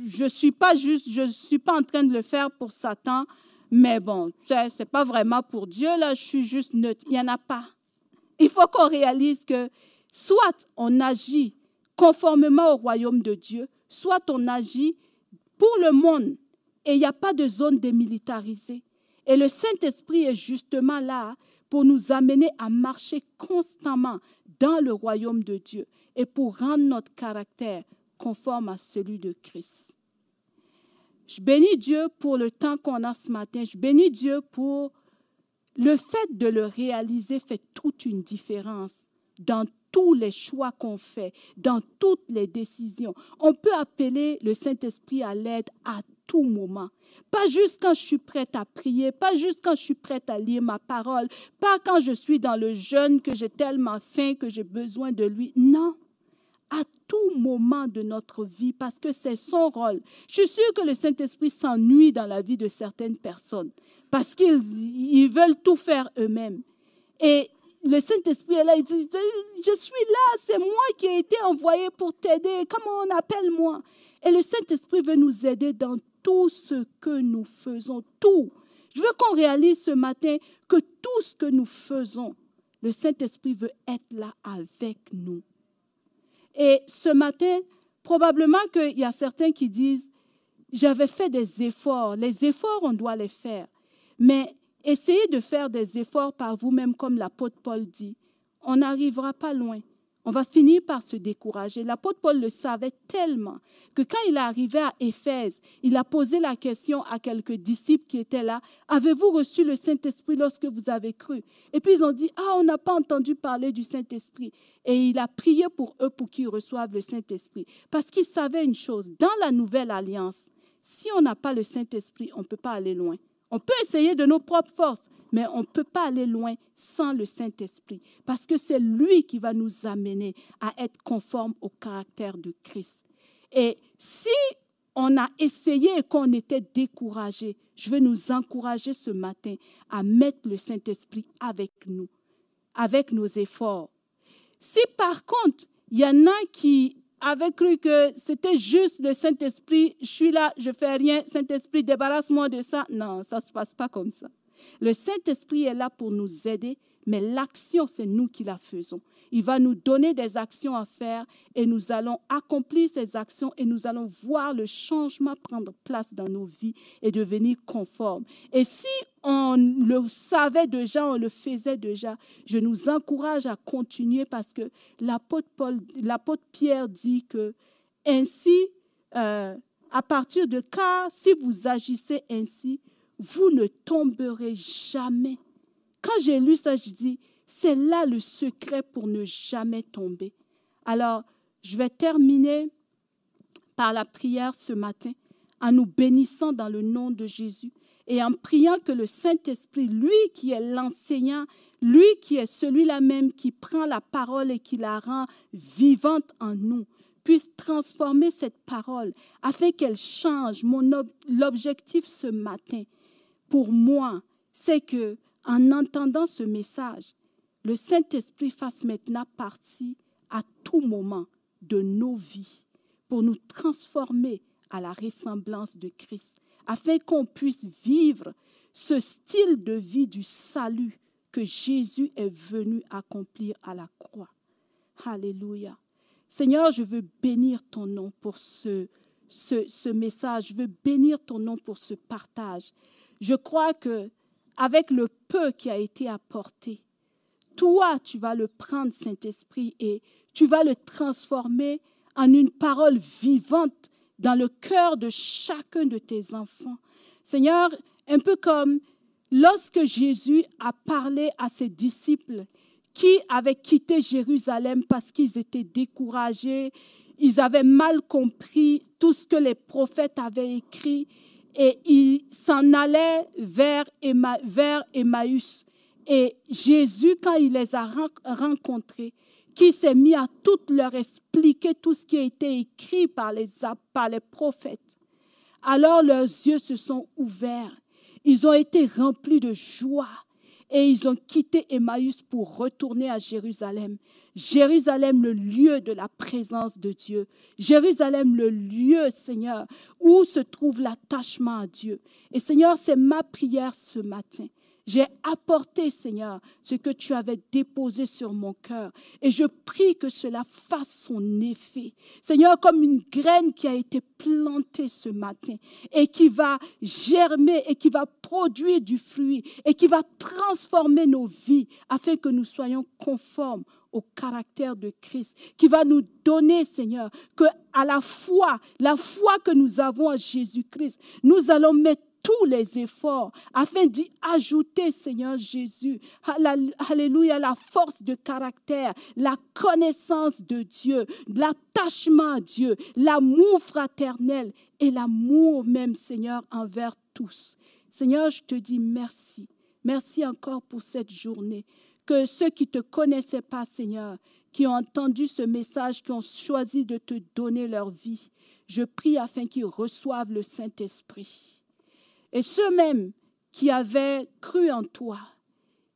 je 0.06 0.24
ne 0.24 0.30
suis 0.30 0.52
pas 0.52 0.76
juste, 0.76 1.10
je 1.10 1.26
suis 1.28 1.60
pas 1.60 1.78
en 1.78 1.84
train 1.84 2.04
de 2.04 2.14
le 2.14 2.22
faire 2.22 2.52
pour 2.52 2.72
Satan, 2.72 3.26
mais 3.70 4.00
bon, 4.00 4.32
ce 4.48 4.80
n'est 4.80 4.86
pas 4.86 5.04
vraiment 5.04 5.42
pour 5.42 5.68
Dieu, 5.68 5.90
là, 5.98 6.14
je 6.14 6.22
suis 6.22 6.44
juste 6.44 6.74
neutre. 6.74 7.04
Il 7.08 7.14
n'y 7.14 7.20
en 7.20 7.28
a 7.28 7.38
pas. 7.38 7.66
Il 8.40 8.50
faut 8.50 8.68
qu'on 8.68 8.88
réalise 8.88 9.44
que 9.46 9.70
soit 10.12 10.68
on 10.76 11.00
agit 11.00 11.56
conformément 11.96 12.74
au 12.74 12.78
royaume 12.78 13.22
de 13.22 13.34
Dieu, 13.34 13.68
soit 13.90 14.24
on 14.30 14.48
agit 14.48 14.96
pour 15.58 15.76
le 15.82 15.92
monde 15.92 16.38
et 16.86 16.94
il 16.94 17.00
n'y 17.00 17.06
a 17.06 17.14
pas 17.14 17.34
de 17.34 17.48
zone 17.48 17.80
démilitarisée. 17.80 18.84
Et 19.28 19.36
le 19.36 19.48
Saint-Esprit 19.50 20.24
est 20.24 20.36
justement 20.36 21.00
là 21.00 21.36
pour 21.70 21.84
nous 21.84 22.12
amener 22.12 22.50
à 22.58 22.70
marcher 22.70 23.24
constamment 23.38 24.20
dans 24.60 24.80
le 24.82 24.94
royaume 24.94 25.44
de 25.44 25.58
Dieu 25.58 25.86
et 26.16 26.26
pour 26.26 26.58
rendre 26.58 26.84
notre 26.84 27.14
caractère 27.14 27.84
conforme 28.18 28.70
à 28.70 28.78
celui 28.78 29.20
de 29.20 29.34
Christ. 29.44 29.98
Je 31.28 31.42
bénis 31.42 31.78
Dieu 31.78 32.08
pour 32.20 32.38
le 32.38 32.50
temps 32.50 32.78
qu'on 32.78 33.04
a 33.04 33.14
ce 33.14 33.30
matin. 33.30 33.64
Je 33.70 33.78
bénis 33.78 34.10
Dieu 34.10 34.40
pour 34.52 34.94
le 35.76 35.98
fait 35.98 36.32
de 36.32 36.48
le 36.48 36.66
réaliser 36.66 37.40
fait 37.40 37.62
toute 37.74 38.06
une 38.06 38.22
différence 38.22 38.94
dans 39.40 39.66
tous 39.92 40.14
les 40.14 40.32
choix 40.32 40.72
qu'on 40.72 40.98
fait, 40.98 41.34
dans 41.58 41.82
toutes 42.00 42.24
les 42.30 42.48
décisions. 42.48 43.14
On 43.40 43.54
peut 43.54 43.74
appeler 43.74 44.40
le 44.42 44.54
Saint-Esprit 44.54 45.22
à 45.22 45.36
l'aide 45.36 45.70
à 45.86 46.02
tout 46.28 46.44
moment. 46.44 46.90
Pas 47.32 47.48
juste 47.48 47.82
quand 47.82 47.94
je 47.94 48.02
suis 48.02 48.18
prête 48.18 48.56
à 48.56 48.66
prier, 48.66 49.12
pas 49.12 49.36
juste 49.36 49.62
quand 49.64 49.76
je 49.76 49.82
suis 49.82 49.96
prête 49.96 50.30
à 50.30 50.38
lire 50.38 50.62
ma 50.62 50.80
parole, 50.80 51.28
pas 51.60 51.80
quand 51.84 52.00
je 52.00 52.12
suis 52.12 52.40
dans 52.40 52.56
le 52.56 52.74
jeûne 52.74 53.22
que 53.22 53.36
j'ai 53.36 53.50
tellement 53.50 53.98
faim 54.00 54.36
que 54.36 54.50
j'ai 54.50 54.64
besoin 54.64 55.12
de 55.12 55.26
lui. 55.26 55.52
Non, 55.56 55.96
à 56.70 56.82
tout 57.08 57.38
moment 57.38 57.88
de 57.88 58.02
notre 58.02 58.46
vie 58.46 58.74
parce 58.74 59.00
que 59.00 59.12
c'est 59.12 59.36
son 59.36 59.70
rôle. 59.70 60.02
Je 60.28 60.42
suis 60.42 60.48
sûre 60.48 60.74
que 60.76 60.86
le 60.86 60.94
Saint-Esprit 60.94 61.50
s'ennuie 61.50 62.12
dans 62.12 62.28
la 62.28 62.42
vie 62.42 62.58
de 62.58 62.68
certaines 62.68 63.18
personnes 63.18 63.72
parce 64.12 64.36
qu'ils 64.36 64.62
ils 64.64 65.30
veulent 65.30 65.56
tout 65.64 65.76
faire 65.76 66.10
eux-mêmes. 66.18 66.62
Et 67.20 67.48
le 67.84 68.00
Saint-Esprit 68.00 68.56
est 68.56 68.64
là, 68.64 68.76
il 68.76 68.84
dit, 68.84 69.10
je 69.66 69.76
suis 69.76 69.92
là, 70.10 70.40
c'est 70.44 70.60
moi 70.60 70.86
qui 70.98 71.08
ai 71.08 71.20
été 71.20 71.38
envoyé 71.44 71.90
pour 71.98 72.14
t'aider, 72.14 72.66
comment 72.70 73.04
on 73.06 73.16
appelle 73.16 73.52
moi? 73.52 73.82
Et 74.26 74.32
le 74.32 74.42
Saint-Esprit 74.42 75.02
veut 75.02 75.16
nous 75.16 75.46
aider 75.46 75.74
dans 75.74 75.96
tout 76.28 76.50
ce 76.50 76.84
que 77.00 77.22
nous 77.22 77.46
faisons, 77.46 78.04
tout. 78.20 78.52
Je 78.94 79.02
veux 79.02 79.14
qu'on 79.18 79.34
réalise 79.34 79.82
ce 79.82 79.92
matin 79.92 80.36
que 80.68 80.76
tout 80.76 81.22
ce 81.22 81.34
que 81.34 81.46
nous 81.46 81.66
faisons, 81.66 82.36
le 82.82 82.92
Saint-Esprit 82.92 83.54
veut 83.54 83.72
être 83.88 84.04
là 84.12 84.34
avec 84.44 84.98
nous. 85.14 85.42
Et 86.54 86.82
ce 86.86 87.08
matin, 87.14 87.60
probablement 88.04 88.58
qu'il 88.74 89.00
y 89.00 89.06
a 89.06 89.14
certains 89.14 89.54
qui 89.54 89.70
disent, 89.70 90.10
j'avais 90.74 91.08
fait 91.08 91.30
des 91.30 91.64
efforts. 91.64 92.18
Les 92.18 92.44
efforts, 92.44 92.80
on 92.82 92.92
doit 92.92 93.16
les 93.16 93.30
faire. 93.30 93.68
Mais 94.20 94.54
essayez 94.84 95.28
de 95.28 95.40
faire 95.40 95.70
des 95.70 95.98
efforts 95.98 96.34
par 96.34 96.58
vous-même, 96.58 96.94
comme 96.94 97.18
l'apôtre 97.18 97.56
Paul 97.64 97.86
dit. 97.86 98.18
On 98.64 98.76
n'arrivera 98.76 99.32
pas 99.32 99.54
loin 99.54 99.80
on 100.28 100.32
va 100.32 100.44
finir 100.44 100.82
par 100.86 101.02
se 101.02 101.16
décourager. 101.16 101.86
L'apôtre 101.86 102.20
Paul 102.20 102.42
le 102.42 102.50
savait 102.50 102.92
tellement 103.08 103.60
que 103.96 104.02
quand 104.02 104.18
il 104.28 104.36
est 104.36 104.40
arrivé 104.40 104.80
à 104.80 104.92
Éphèse, 105.00 105.62
il 105.84 105.96
a 105.96 106.04
posé 106.04 106.42
la 106.42 106.58
question 106.58 107.02
à 107.04 107.18
quelques 107.18 107.54
disciples 107.54 108.06
qui 108.10 108.18
étaient 108.18 108.44
là, 108.44 108.60
avez-vous 108.90 109.32
reçu 109.32 109.64
le 109.64 109.78
Saint-Esprit 109.78 110.36
lorsque 110.36 110.66
vous 110.66 110.90
avez 110.90 111.14
cru? 111.14 111.46
Et 111.72 111.80
puis 111.80 111.94
ils 111.94 112.04
ont 112.04 112.12
dit, 112.12 112.30
ah, 112.36 112.56
on 112.58 112.66
n'a 112.66 112.78
pas 112.78 112.94
entendu 112.94 113.36
parler 113.36 113.72
du 113.72 113.84
Saint-Esprit. 113.84 114.52
Et 114.84 114.96
il 114.96 115.18
a 115.18 115.30
prié 115.30 115.68
pour 115.70 115.96
eux 116.02 116.10
pour 116.10 116.30
qu'ils 116.30 116.50
reçoivent 116.50 116.94
le 116.94 117.00
Saint-Esprit. 117.00 117.66
Parce 117.90 118.08
qu'il 118.08 118.26
savait 118.26 118.66
une 118.66 118.76
chose, 118.76 119.10
dans 119.20 119.28
la 119.40 119.54
nouvelle 119.54 119.92
alliance, 119.92 120.50
si 120.82 121.08
on 121.16 121.22
n'a 121.22 121.36
pas 121.36 121.54
le 121.54 121.64
Saint-Esprit, 121.64 122.32
on 122.36 122.40
ne 122.40 122.48
peut 122.48 122.58
pas 122.58 122.72
aller 122.72 122.96
loin. 122.96 123.16
On 123.52 123.60
peut 123.60 123.74
essayer 123.84 124.16
de 124.16 124.26
nos 124.26 124.40
propres 124.40 124.74
forces, 124.76 125.10
mais 125.32 125.46
on 125.48 125.60
ne 125.60 125.66
peut 125.66 125.84
pas 125.84 126.08
aller 126.08 126.26
loin 126.26 126.56
sans 126.76 127.14
le 127.14 127.26
Saint-Esprit, 127.26 128.02
parce 128.26 128.46
que 128.46 128.58
c'est 128.58 128.80
lui 128.80 129.24
qui 129.24 129.40
va 129.40 129.54
nous 129.54 129.86
amener 129.86 130.34
à 130.60 130.74
être 130.78 131.02
conformes 131.04 131.54
au 131.62 131.70
caractère 131.70 132.38
de 132.38 132.54
Christ. 132.64 133.06
Et 133.52 133.78
si 133.98 134.30
on 134.96 135.18
a 135.18 135.28
essayé 135.40 135.90
et 135.98 136.04
qu'on 136.04 136.32
était 136.34 136.64
découragé, 136.74 137.56
je 137.76 137.90
veux 137.90 138.00
nous 138.00 138.32
encourager 138.32 138.94
ce 138.94 139.12
matin 139.12 139.56
à 139.90 140.04
mettre 140.04 140.40
le 140.46 140.58
Saint-Esprit 140.58 141.26
avec 141.40 141.72
nous, 141.86 142.08
avec 142.74 143.12
nos 143.12 143.28
efforts. 143.28 143.90
Si 144.60 144.80
par 144.98 145.24
contre, 145.26 145.66
il 145.92 146.00
y 146.00 146.06
en 146.06 146.26
a 146.26 146.46
qui 146.52 146.98
avaient 147.22 147.52
cru 147.52 147.78
que 147.78 148.12
c'était 148.16 148.58
juste 148.58 149.00
le 149.00 149.14
Saint-Esprit, 149.14 149.96
je 150.02 150.08
suis 150.08 150.32
là, 150.32 150.52
je 150.58 150.72
fais 150.72 150.96
rien, 150.96 151.22
Saint-Esprit, 151.26 151.84
débarrasse-moi 151.84 152.50
de 152.50 152.62
ça. 152.62 152.86
Non, 152.90 153.24
ça 153.24 153.38
ne 153.38 153.42
se 153.42 153.52
passe 153.52 153.74
pas 153.74 153.90
comme 153.90 154.12
ça. 154.12 154.28
Le 154.80 154.94
Saint-Esprit 154.94 155.64
est 155.64 155.74
là 155.74 155.90
pour 155.90 156.12
nous 156.12 156.48
aider, 156.48 156.78
mais 157.06 157.20
l'action, 157.20 157.88
c'est 157.88 158.06
nous 158.06 158.28
qui 158.28 158.44
la 158.44 158.58
faisons. 158.58 159.02
Il 159.32 159.44
va 159.44 159.60
nous 159.60 159.76
donner 159.76 160.14
des 160.14 160.38
actions 160.38 160.76
à 160.76 160.86
faire 160.86 161.26
et 161.56 161.66
nous 161.66 161.92
allons 161.92 162.20
accomplir 162.30 162.90
ces 162.94 163.16
actions 163.16 163.52
et 163.58 163.66
nous 163.66 163.88
allons 163.88 164.06
voir 164.24 164.54
le 164.54 164.66
changement 164.66 165.36
prendre 165.36 165.74
place 165.84 166.14
dans 166.14 166.28
nos 166.28 166.46
vies 166.46 166.74
et 167.02 167.12
devenir 167.12 167.58
conformes. 167.66 168.24
Et 168.54 168.64
si 168.64 168.88
on 169.24 169.56
le 169.58 170.08
savait 170.08 170.68
déjà, 170.68 171.06
on 171.06 171.18
le 171.18 171.30
faisait 171.30 171.78
déjà, 171.78 172.18
je 172.46 172.58
nous 172.58 172.88
encourage 172.90 173.46
à 173.46 173.56
continuer 173.56 174.26
parce 174.26 174.54
que 174.54 174.70
l'apôtre, 175.00 175.50
Pierre 176.52 176.88
dit 176.88 177.26
que 177.28 177.54
ainsi, 178.06 178.68
euh, 179.16 179.56
à 179.92 180.02
partir 180.02 180.48
de 180.48 180.62
car, 180.62 181.10
si 181.14 181.34
vous 181.42 181.68
agissez 181.68 182.22
ainsi, 182.30 182.80
vous 183.20 183.50
ne 183.50 183.68
tomberez 183.68 184.56
jamais. 184.56 185.38
Quand 186.02 186.22
j'ai 186.24 186.40
lu 186.40 186.56
ça, 186.56 186.76
je 186.76 186.92
dis, 186.92 187.20
c'est 187.48 187.76
là 187.76 188.06
le 188.06 188.20
secret 188.20 188.84
pour 188.84 189.08
ne 189.08 189.24
jamais 189.24 189.84
tomber. 189.84 190.34
Alors, 190.86 191.24
je 191.64 191.78
vais 191.78 191.90
terminer 191.90 192.70
par 193.76 193.94
la 193.94 194.06
prière 194.06 194.54
ce 194.56 194.74
matin 194.74 195.12
en 195.62 195.72
nous 195.72 195.86
bénissant 195.86 196.54
dans 196.54 196.70
le 196.70 196.82
nom 196.82 197.10
de 197.10 197.26
Jésus 197.26 197.72
et 198.08 198.24
en 198.24 198.32
priant 198.32 198.78
que 198.80 198.92
le 198.92 199.06
Saint-Esprit, 199.06 199.88
lui 199.88 200.12
qui 200.34 200.52
est 200.52 200.62
l'enseignant, 200.62 201.46
lui 201.82 202.06
qui 202.22 202.38
est 202.38 202.46
celui-là 202.46 203.02
même 203.02 203.34
qui 203.34 203.52
prend 203.52 203.86
la 203.86 204.02
parole 204.02 204.52
et 204.52 204.60
qui 204.60 204.78
la 204.78 205.00
rend 205.00 205.26
vivante 205.54 206.32
en 206.40 206.56
nous, 206.56 206.86
puisse 207.24 207.50
transformer 207.58 208.32
cette 208.32 208.58
parole 208.66 209.14
afin 209.42 209.72
qu'elle 209.72 209.98
change. 209.98 210.64
Mon 210.64 211.04
l'objectif 211.28 212.06
ce 212.06 212.28
matin, 212.28 212.84
pour 213.50 213.72
moi, 213.72 214.22
c'est 214.54 214.80
que 214.80 215.18
en 215.44 215.72
entendant 215.72 216.26
ce 216.26 216.44
message, 216.44 217.14
le 217.68 217.76
Saint-Esprit 217.76 218.50
fasse 218.50 218.86
maintenant 218.86 219.26
partie 219.36 219.98
à 220.30 220.42
tout 220.64 220.80
moment 220.80 221.26
de 221.62 221.82
nos 221.82 222.16
vies 222.16 222.64
pour 223.10 223.22
nous 223.22 223.36
transformer 223.36 224.42
à 224.70 224.80
la 224.80 224.94
ressemblance 224.94 225.78
de 225.78 225.90
Christ, 225.90 226.38
afin 226.66 226.98
qu'on 226.98 227.26
puisse 227.26 227.66
vivre 227.84 228.34
ce 228.72 229.02
style 229.02 229.62
de 229.62 229.74
vie 229.74 230.08
du 230.08 230.24
salut 230.24 230.98
que 231.30 231.44
Jésus 231.44 232.10
est 232.16 232.34
venu 232.34 232.84
accomplir 232.90 233.56
à 233.64 233.76
la 233.76 233.90
croix. 234.00 234.30
Alléluia. 235.04 235.78
Seigneur, 236.30 236.72
je 236.72 236.84
veux 236.84 237.04
bénir 237.22 237.62
ton 237.70 237.86
nom 237.86 238.14
pour 238.22 238.38
ce, 238.38 238.88
ce, 239.28 239.90
message. 239.90 240.48
Je 240.48 240.54
veux 240.54 240.70
bénir 240.86 241.20
ton 241.20 241.38
nom 241.38 241.58
pour 241.58 241.78
ce 241.78 241.96
partage. 241.96 242.72
Je 243.20 243.36
crois 243.36 243.74
que 243.74 244.10
avec 244.56 244.90
le 244.90 245.10
peu 245.28 245.52
qui 245.52 245.70
a 245.70 245.78
été 245.78 246.08
apporté, 246.08 246.82
toi, 247.58 248.00
tu 248.00 248.18
vas 248.18 248.36
le 248.36 248.48
prendre, 248.48 248.94
Saint-Esprit, 248.94 249.76
et 249.82 250.02
tu 250.34 250.48
vas 250.48 250.64
le 250.64 250.76
transformer 250.76 251.82
en 252.16 252.32
une 252.32 252.52
parole 252.52 252.98
vivante 252.98 253.90
dans 254.20 254.36
le 254.36 254.48
cœur 254.48 254.96
de 254.96 255.10
chacun 255.10 255.86
de 255.86 255.98
tes 255.98 256.34
enfants. 256.34 256.78
Seigneur, 257.24 257.70
un 258.08 258.20
peu 258.20 258.36
comme 258.38 258.80
lorsque 259.32 259.84
Jésus 259.84 260.44
a 260.60 260.72
parlé 260.72 261.30
à 261.38 261.50
ses 261.50 261.68
disciples 261.68 262.46
qui 262.94 263.20
avaient 263.30 263.56
quitté 263.56 264.02
Jérusalem 264.02 264.84
parce 264.84 265.12
qu'ils 265.12 265.38
étaient 265.38 265.64
découragés, 265.64 266.72
ils 267.20 267.40
avaient 267.40 267.64
mal 267.64 268.02
compris 268.02 268.84
tout 268.98 269.14
ce 269.14 269.28
que 269.28 269.36
les 269.36 269.56
prophètes 269.56 270.18
avaient 270.20 270.56
écrit 270.56 271.08
et 271.56 271.80
il 271.86 272.22
s'en 272.32 272.74
allait 272.74 273.26
vers, 273.38 273.86
vers 274.44 274.84
Emmaüs. 274.94 275.67
Et 276.08 276.34
Jésus, 276.50 277.16
quand 277.22 277.36
il 277.36 277.54
les 277.54 277.76
a 277.76 277.88
rencontrés, 278.26 279.14
qui 279.54 279.72
s'est 279.72 279.96
mis 279.96 280.14
à 280.14 280.28
tout 280.44 280.60
leur 280.70 280.94
expliquer 280.94 281.74
tout 281.74 281.94
ce 281.94 282.06
qui 282.06 282.18
a 282.18 282.22
été 282.22 282.60
écrit 282.60 283.08
par 283.08 283.34
les, 283.34 283.50
par 283.92 284.08
les 284.08 284.20
prophètes, 284.20 284.80
alors 285.64 286.04
leurs 286.04 286.24
yeux 286.24 286.60
se 286.60 286.76
sont 286.76 287.08
ouverts. 287.18 287.76
Ils 288.24 288.46
ont 288.46 288.54
été 288.54 288.86
remplis 288.86 289.40
de 289.40 289.54
joie 289.54 290.08
et 290.70 290.88
ils 290.88 291.08
ont 291.08 291.16
quitté 291.16 291.66
Emmaüs 291.70 292.22
pour 292.22 292.58
retourner 292.58 293.10
à 293.10 293.18
Jérusalem. 293.18 293.98
Jérusalem, 294.36 295.24
le 295.24 295.34
lieu 295.34 295.82
de 295.82 295.92
la 295.92 296.08
présence 296.08 296.78
de 296.78 296.92
Dieu. 296.92 297.28
Jérusalem, 297.58 298.36
le 298.36 298.50
lieu, 298.50 299.10
Seigneur, 299.10 299.66
où 300.00 300.24
se 300.24 300.40
trouve 300.40 300.80
l'attachement 300.80 301.60
à 301.60 301.68
Dieu. 301.68 302.00
Et 302.32 302.40
Seigneur, 302.40 302.78
c'est 302.78 302.96
ma 302.96 303.24
prière 303.24 303.74
ce 303.74 304.00
matin. 304.00 304.46
J'ai 304.88 305.06
apporté, 305.22 305.90
Seigneur, 305.90 306.40
ce 306.62 306.76
que 306.76 306.92
tu 306.92 307.14
avais 307.14 307.38
déposé 307.52 308.06
sur 308.06 308.32
mon 308.32 308.54
cœur. 308.54 308.92
Et 309.22 309.32
je 309.32 309.44
prie 309.44 309.98
que 309.98 310.08
cela 310.08 310.44
fasse 310.46 311.08
son 311.08 311.42
effet. 311.42 311.94
Seigneur, 312.22 312.58
comme 312.58 312.82
une 312.82 313.02
graine 313.12 313.54
qui 313.54 313.68
a 313.68 313.74
été 313.74 314.00
plantée 314.00 314.88
ce 314.88 315.10
matin 315.10 315.56
et 315.92 316.08
qui 316.08 316.30
va 316.30 316.58
germer 316.82 317.64
et 317.68 317.76
qui 317.76 317.90
va 317.90 318.06
produire 318.06 318.80
du 318.80 318.98
fruit 318.98 319.44
et 319.66 319.74
qui 319.74 319.88
va 319.88 320.04
transformer 320.18 321.06
nos 321.06 321.26
vies 321.26 321.68
afin 321.90 322.16
que 322.16 322.30
nous 322.30 322.46
soyons 322.46 322.86
conformes 322.98 323.66
au 323.92 324.02
caractère 324.16 324.76
de 324.76 324.94
Christ, 325.02 325.36
qui 325.58 325.68
va 325.68 325.84
nous 325.84 326.02
donner, 326.24 326.66
Seigneur, 326.66 327.10
que 327.36 327.46
à 327.74 327.86
la 327.86 328.02
foi, 328.02 328.60
la 328.80 328.96
foi 328.96 329.38
que 329.44 329.52
nous 329.52 329.80
avons 329.80 330.10
en 330.10 330.16
Jésus-Christ, 330.16 331.00
nous 331.24 331.52
allons 331.52 331.74
mettre 331.74 332.04
tous 332.28 332.46
les 332.46 332.78
efforts 332.78 333.32
afin 333.54 333.86
d'y 333.86 334.12
ajouter, 334.34 334.92
Seigneur 334.92 335.38
Jésus, 335.38 336.02
alléluia, 336.90 337.40
la 337.40 337.56
force 337.56 338.04
de 338.04 338.16
caractère, 338.16 338.94
la 339.16 339.36
connaissance 339.54 340.42
de 340.42 340.64
Dieu, 340.64 341.06
l'attachement 341.34 342.34
à 342.34 342.42
Dieu, 342.42 342.76
l'amour 342.98 343.62
fraternel 343.62 344.52
et 344.82 344.92
l'amour 344.92 345.64
même, 345.64 345.96
Seigneur, 345.96 346.44
envers 346.52 346.98
tous. 347.14 347.56
Seigneur, 347.90 348.30
je 348.30 348.44
te 348.44 348.56
dis 348.56 348.80
merci. 348.80 349.48
Merci 349.86 350.26
encore 350.26 350.62
pour 350.64 350.82
cette 350.82 351.10
journée 351.10 351.64
que 352.06 352.26
ceux 352.26 352.50
qui 352.50 352.64
ne 352.64 352.82
te 352.82 352.86
connaissaient 352.86 353.42
pas, 353.42 353.64
Seigneur, 353.64 354.18
qui 354.52 354.68
ont 354.68 354.74
entendu 354.74 355.28
ce 355.28 355.44
message, 355.44 356.04
qui 356.04 356.12
ont 356.12 356.20
choisi 356.20 356.84
de 356.84 356.98
te 356.98 357.16
donner 357.36 357.70
leur 357.70 357.90
vie, 357.90 358.32
je 358.68 358.84
prie 358.84 359.18
afin 359.18 359.46
qu'ils 359.46 359.66
reçoivent 359.66 360.32
le 360.32 360.42
Saint-Esprit. 360.42 361.57
Et 362.32 362.42
ceux-mêmes 362.42 363.12
qui 363.52 363.70
avaient 363.70 364.28
cru 364.42 364.72
en 364.72 364.84
toi, 364.84 365.20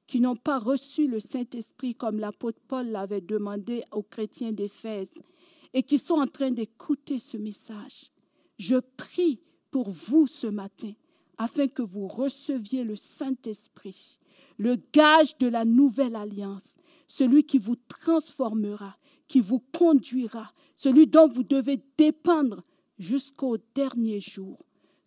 qui 0.08 0.20
n'ont 0.20 0.36
pas 0.36 0.60
reçu 0.60 1.08
le 1.08 1.20
Saint-Esprit 1.20 1.96
comme 1.96 2.20
l'apôtre 2.20 2.62
Paul 2.68 2.88
l'avait 2.88 3.22
demandé 3.22 3.84
aux 3.92 4.04
chrétiens 4.04 4.52
d'Éphèse, 4.52 5.12
et 5.74 5.84
qui 5.84 5.98
sont 5.98 6.16
en 6.16 6.28
train 6.28 6.52
d'écouter 6.52 7.20
ce 7.20 7.38
message, 7.38 8.12
je 8.58 8.76
prie 8.98 9.40
pour 9.72 9.90
vous 9.90 10.28
ce 10.28 10.48
matin, 10.48 10.92
afin 11.38 11.68
que 11.68 11.82
vous 11.82 12.08
receviez 12.08 12.84
le 12.84 12.96
Saint-Esprit 12.96 14.20
le 14.62 14.78
gage 14.94 15.38
de 15.40 15.48
la 15.48 15.66
nouvelle 15.66 16.16
alliance, 16.16 16.76
celui 17.08 17.44
qui 17.44 17.58
vous 17.58 17.76
transformera, 17.88 18.96
qui 19.28 19.40
vous 19.40 19.60
conduira, 19.76 20.54
celui 20.76 21.08
dont 21.08 21.28
vous 21.28 21.44
devez 21.44 21.82
dépendre 21.98 22.64
jusqu'au 23.00 23.58
dernier 23.74 24.20
jour, 24.20 24.60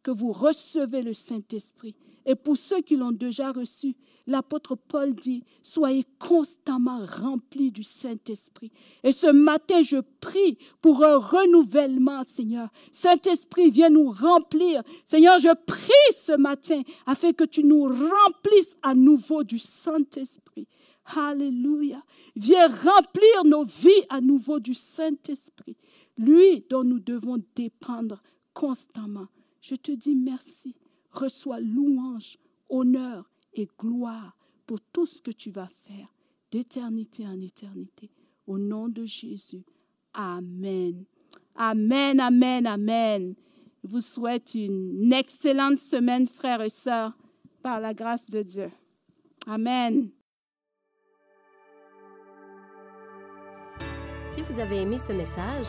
que 0.05 0.13
vous 0.13 0.33
recevez 0.33 1.03
le 1.03 1.15
Saint-Esprit. 1.15 1.97
Et 2.27 2.37
pour 2.37 2.57
ceux 2.57 2.81
qui 2.83 2.97
l'ont 2.97 3.11
déjà 3.11 3.51
reçu, 3.51 3.97
l'apôtre 4.27 4.77
Paul 4.77 5.15
dit, 5.15 5.43
soyez 5.63 6.05
constamment 6.19 7.05
remplis 7.05 7.73
du 7.73 7.83
Saint-Esprit. 7.83 8.71
Et 9.03 9.13
ce 9.13 9.27
matin, 9.27 9.83
je 9.83 9.97
prie 10.21 10.59
pour 10.81 11.03
un 11.05 11.17
renouvellement, 11.17 12.23
Seigneur. 12.23 12.69
Saint-Esprit, 12.93 13.71
viens 13.71 13.91
nous 13.91 14.11
remplir. 14.11 14.83
Seigneur, 15.05 15.39
je 15.39 15.55
prie 15.67 16.15
ce 16.15 16.37
matin 16.37 16.83
afin 17.07 17.33
que 17.33 17.45
tu 17.45 17.65
nous 17.65 17.85
remplisses 17.85 18.77
à 18.83 18.95
nouveau 18.95 19.43
du 19.43 19.59
Saint-Esprit. 19.59 20.69
Alléluia. 21.17 22.03
Viens 22.37 22.69
remplir 22.69 23.45
nos 23.45 23.65
vies 23.65 24.05
à 24.09 24.21
nouveau 24.21 24.61
du 24.61 24.75
Saint-Esprit, 24.75 25.77
lui 26.17 26.65
dont 26.71 26.85
nous 26.85 27.01
devons 27.01 27.43
dépendre 27.55 28.23
constamment. 28.55 29.27
Je 29.65 29.77
te 29.77 29.93
dis 29.93 30.15
merci. 30.15 30.77
Reçois 31.11 31.59
louange, 31.59 32.37
honneur 32.69 33.31
et 33.55 33.67
gloire 33.79 34.37
pour 34.67 34.79
tout 34.93 35.07
ce 35.07 35.23
que 35.23 35.31
tu 35.31 35.51
vas 35.51 35.69
faire 35.87 36.13
d'éternité 36.51 37.27
en 37.27 37.41
éternité. 37.41 38.11
Au 38.47 38.59
nom 38.59 38.91
de 38.91 39.07
Jésus. 39.07 39.65
Amen. 40.13 41.05
Amen, 41.55 42.21
amen, 42.21 42.67
amen. 42.67 43.35
Je 43.83 43.89
vous 43.89 44.03
souhaite 44.03 44.55
une 44.55 45.11
excellente 45.13 45.79
semaine, 45.79 46.27
frères 46.27 46.61
et 46.61 46.69
sœurs, 46.69 47.17
par 47.63 47.81
la 47.81 47.95
grâce 47.95 48.27
de 48.27 48.43
Dieu. 48.43 48.71
Amen. 49.47 50.11
Si 54.35 54.43
vous 54.43 54.61
avez 54.61 54.83
aimé 54.83 54.99
ce 54.99 55.13
message, 55.13 55.69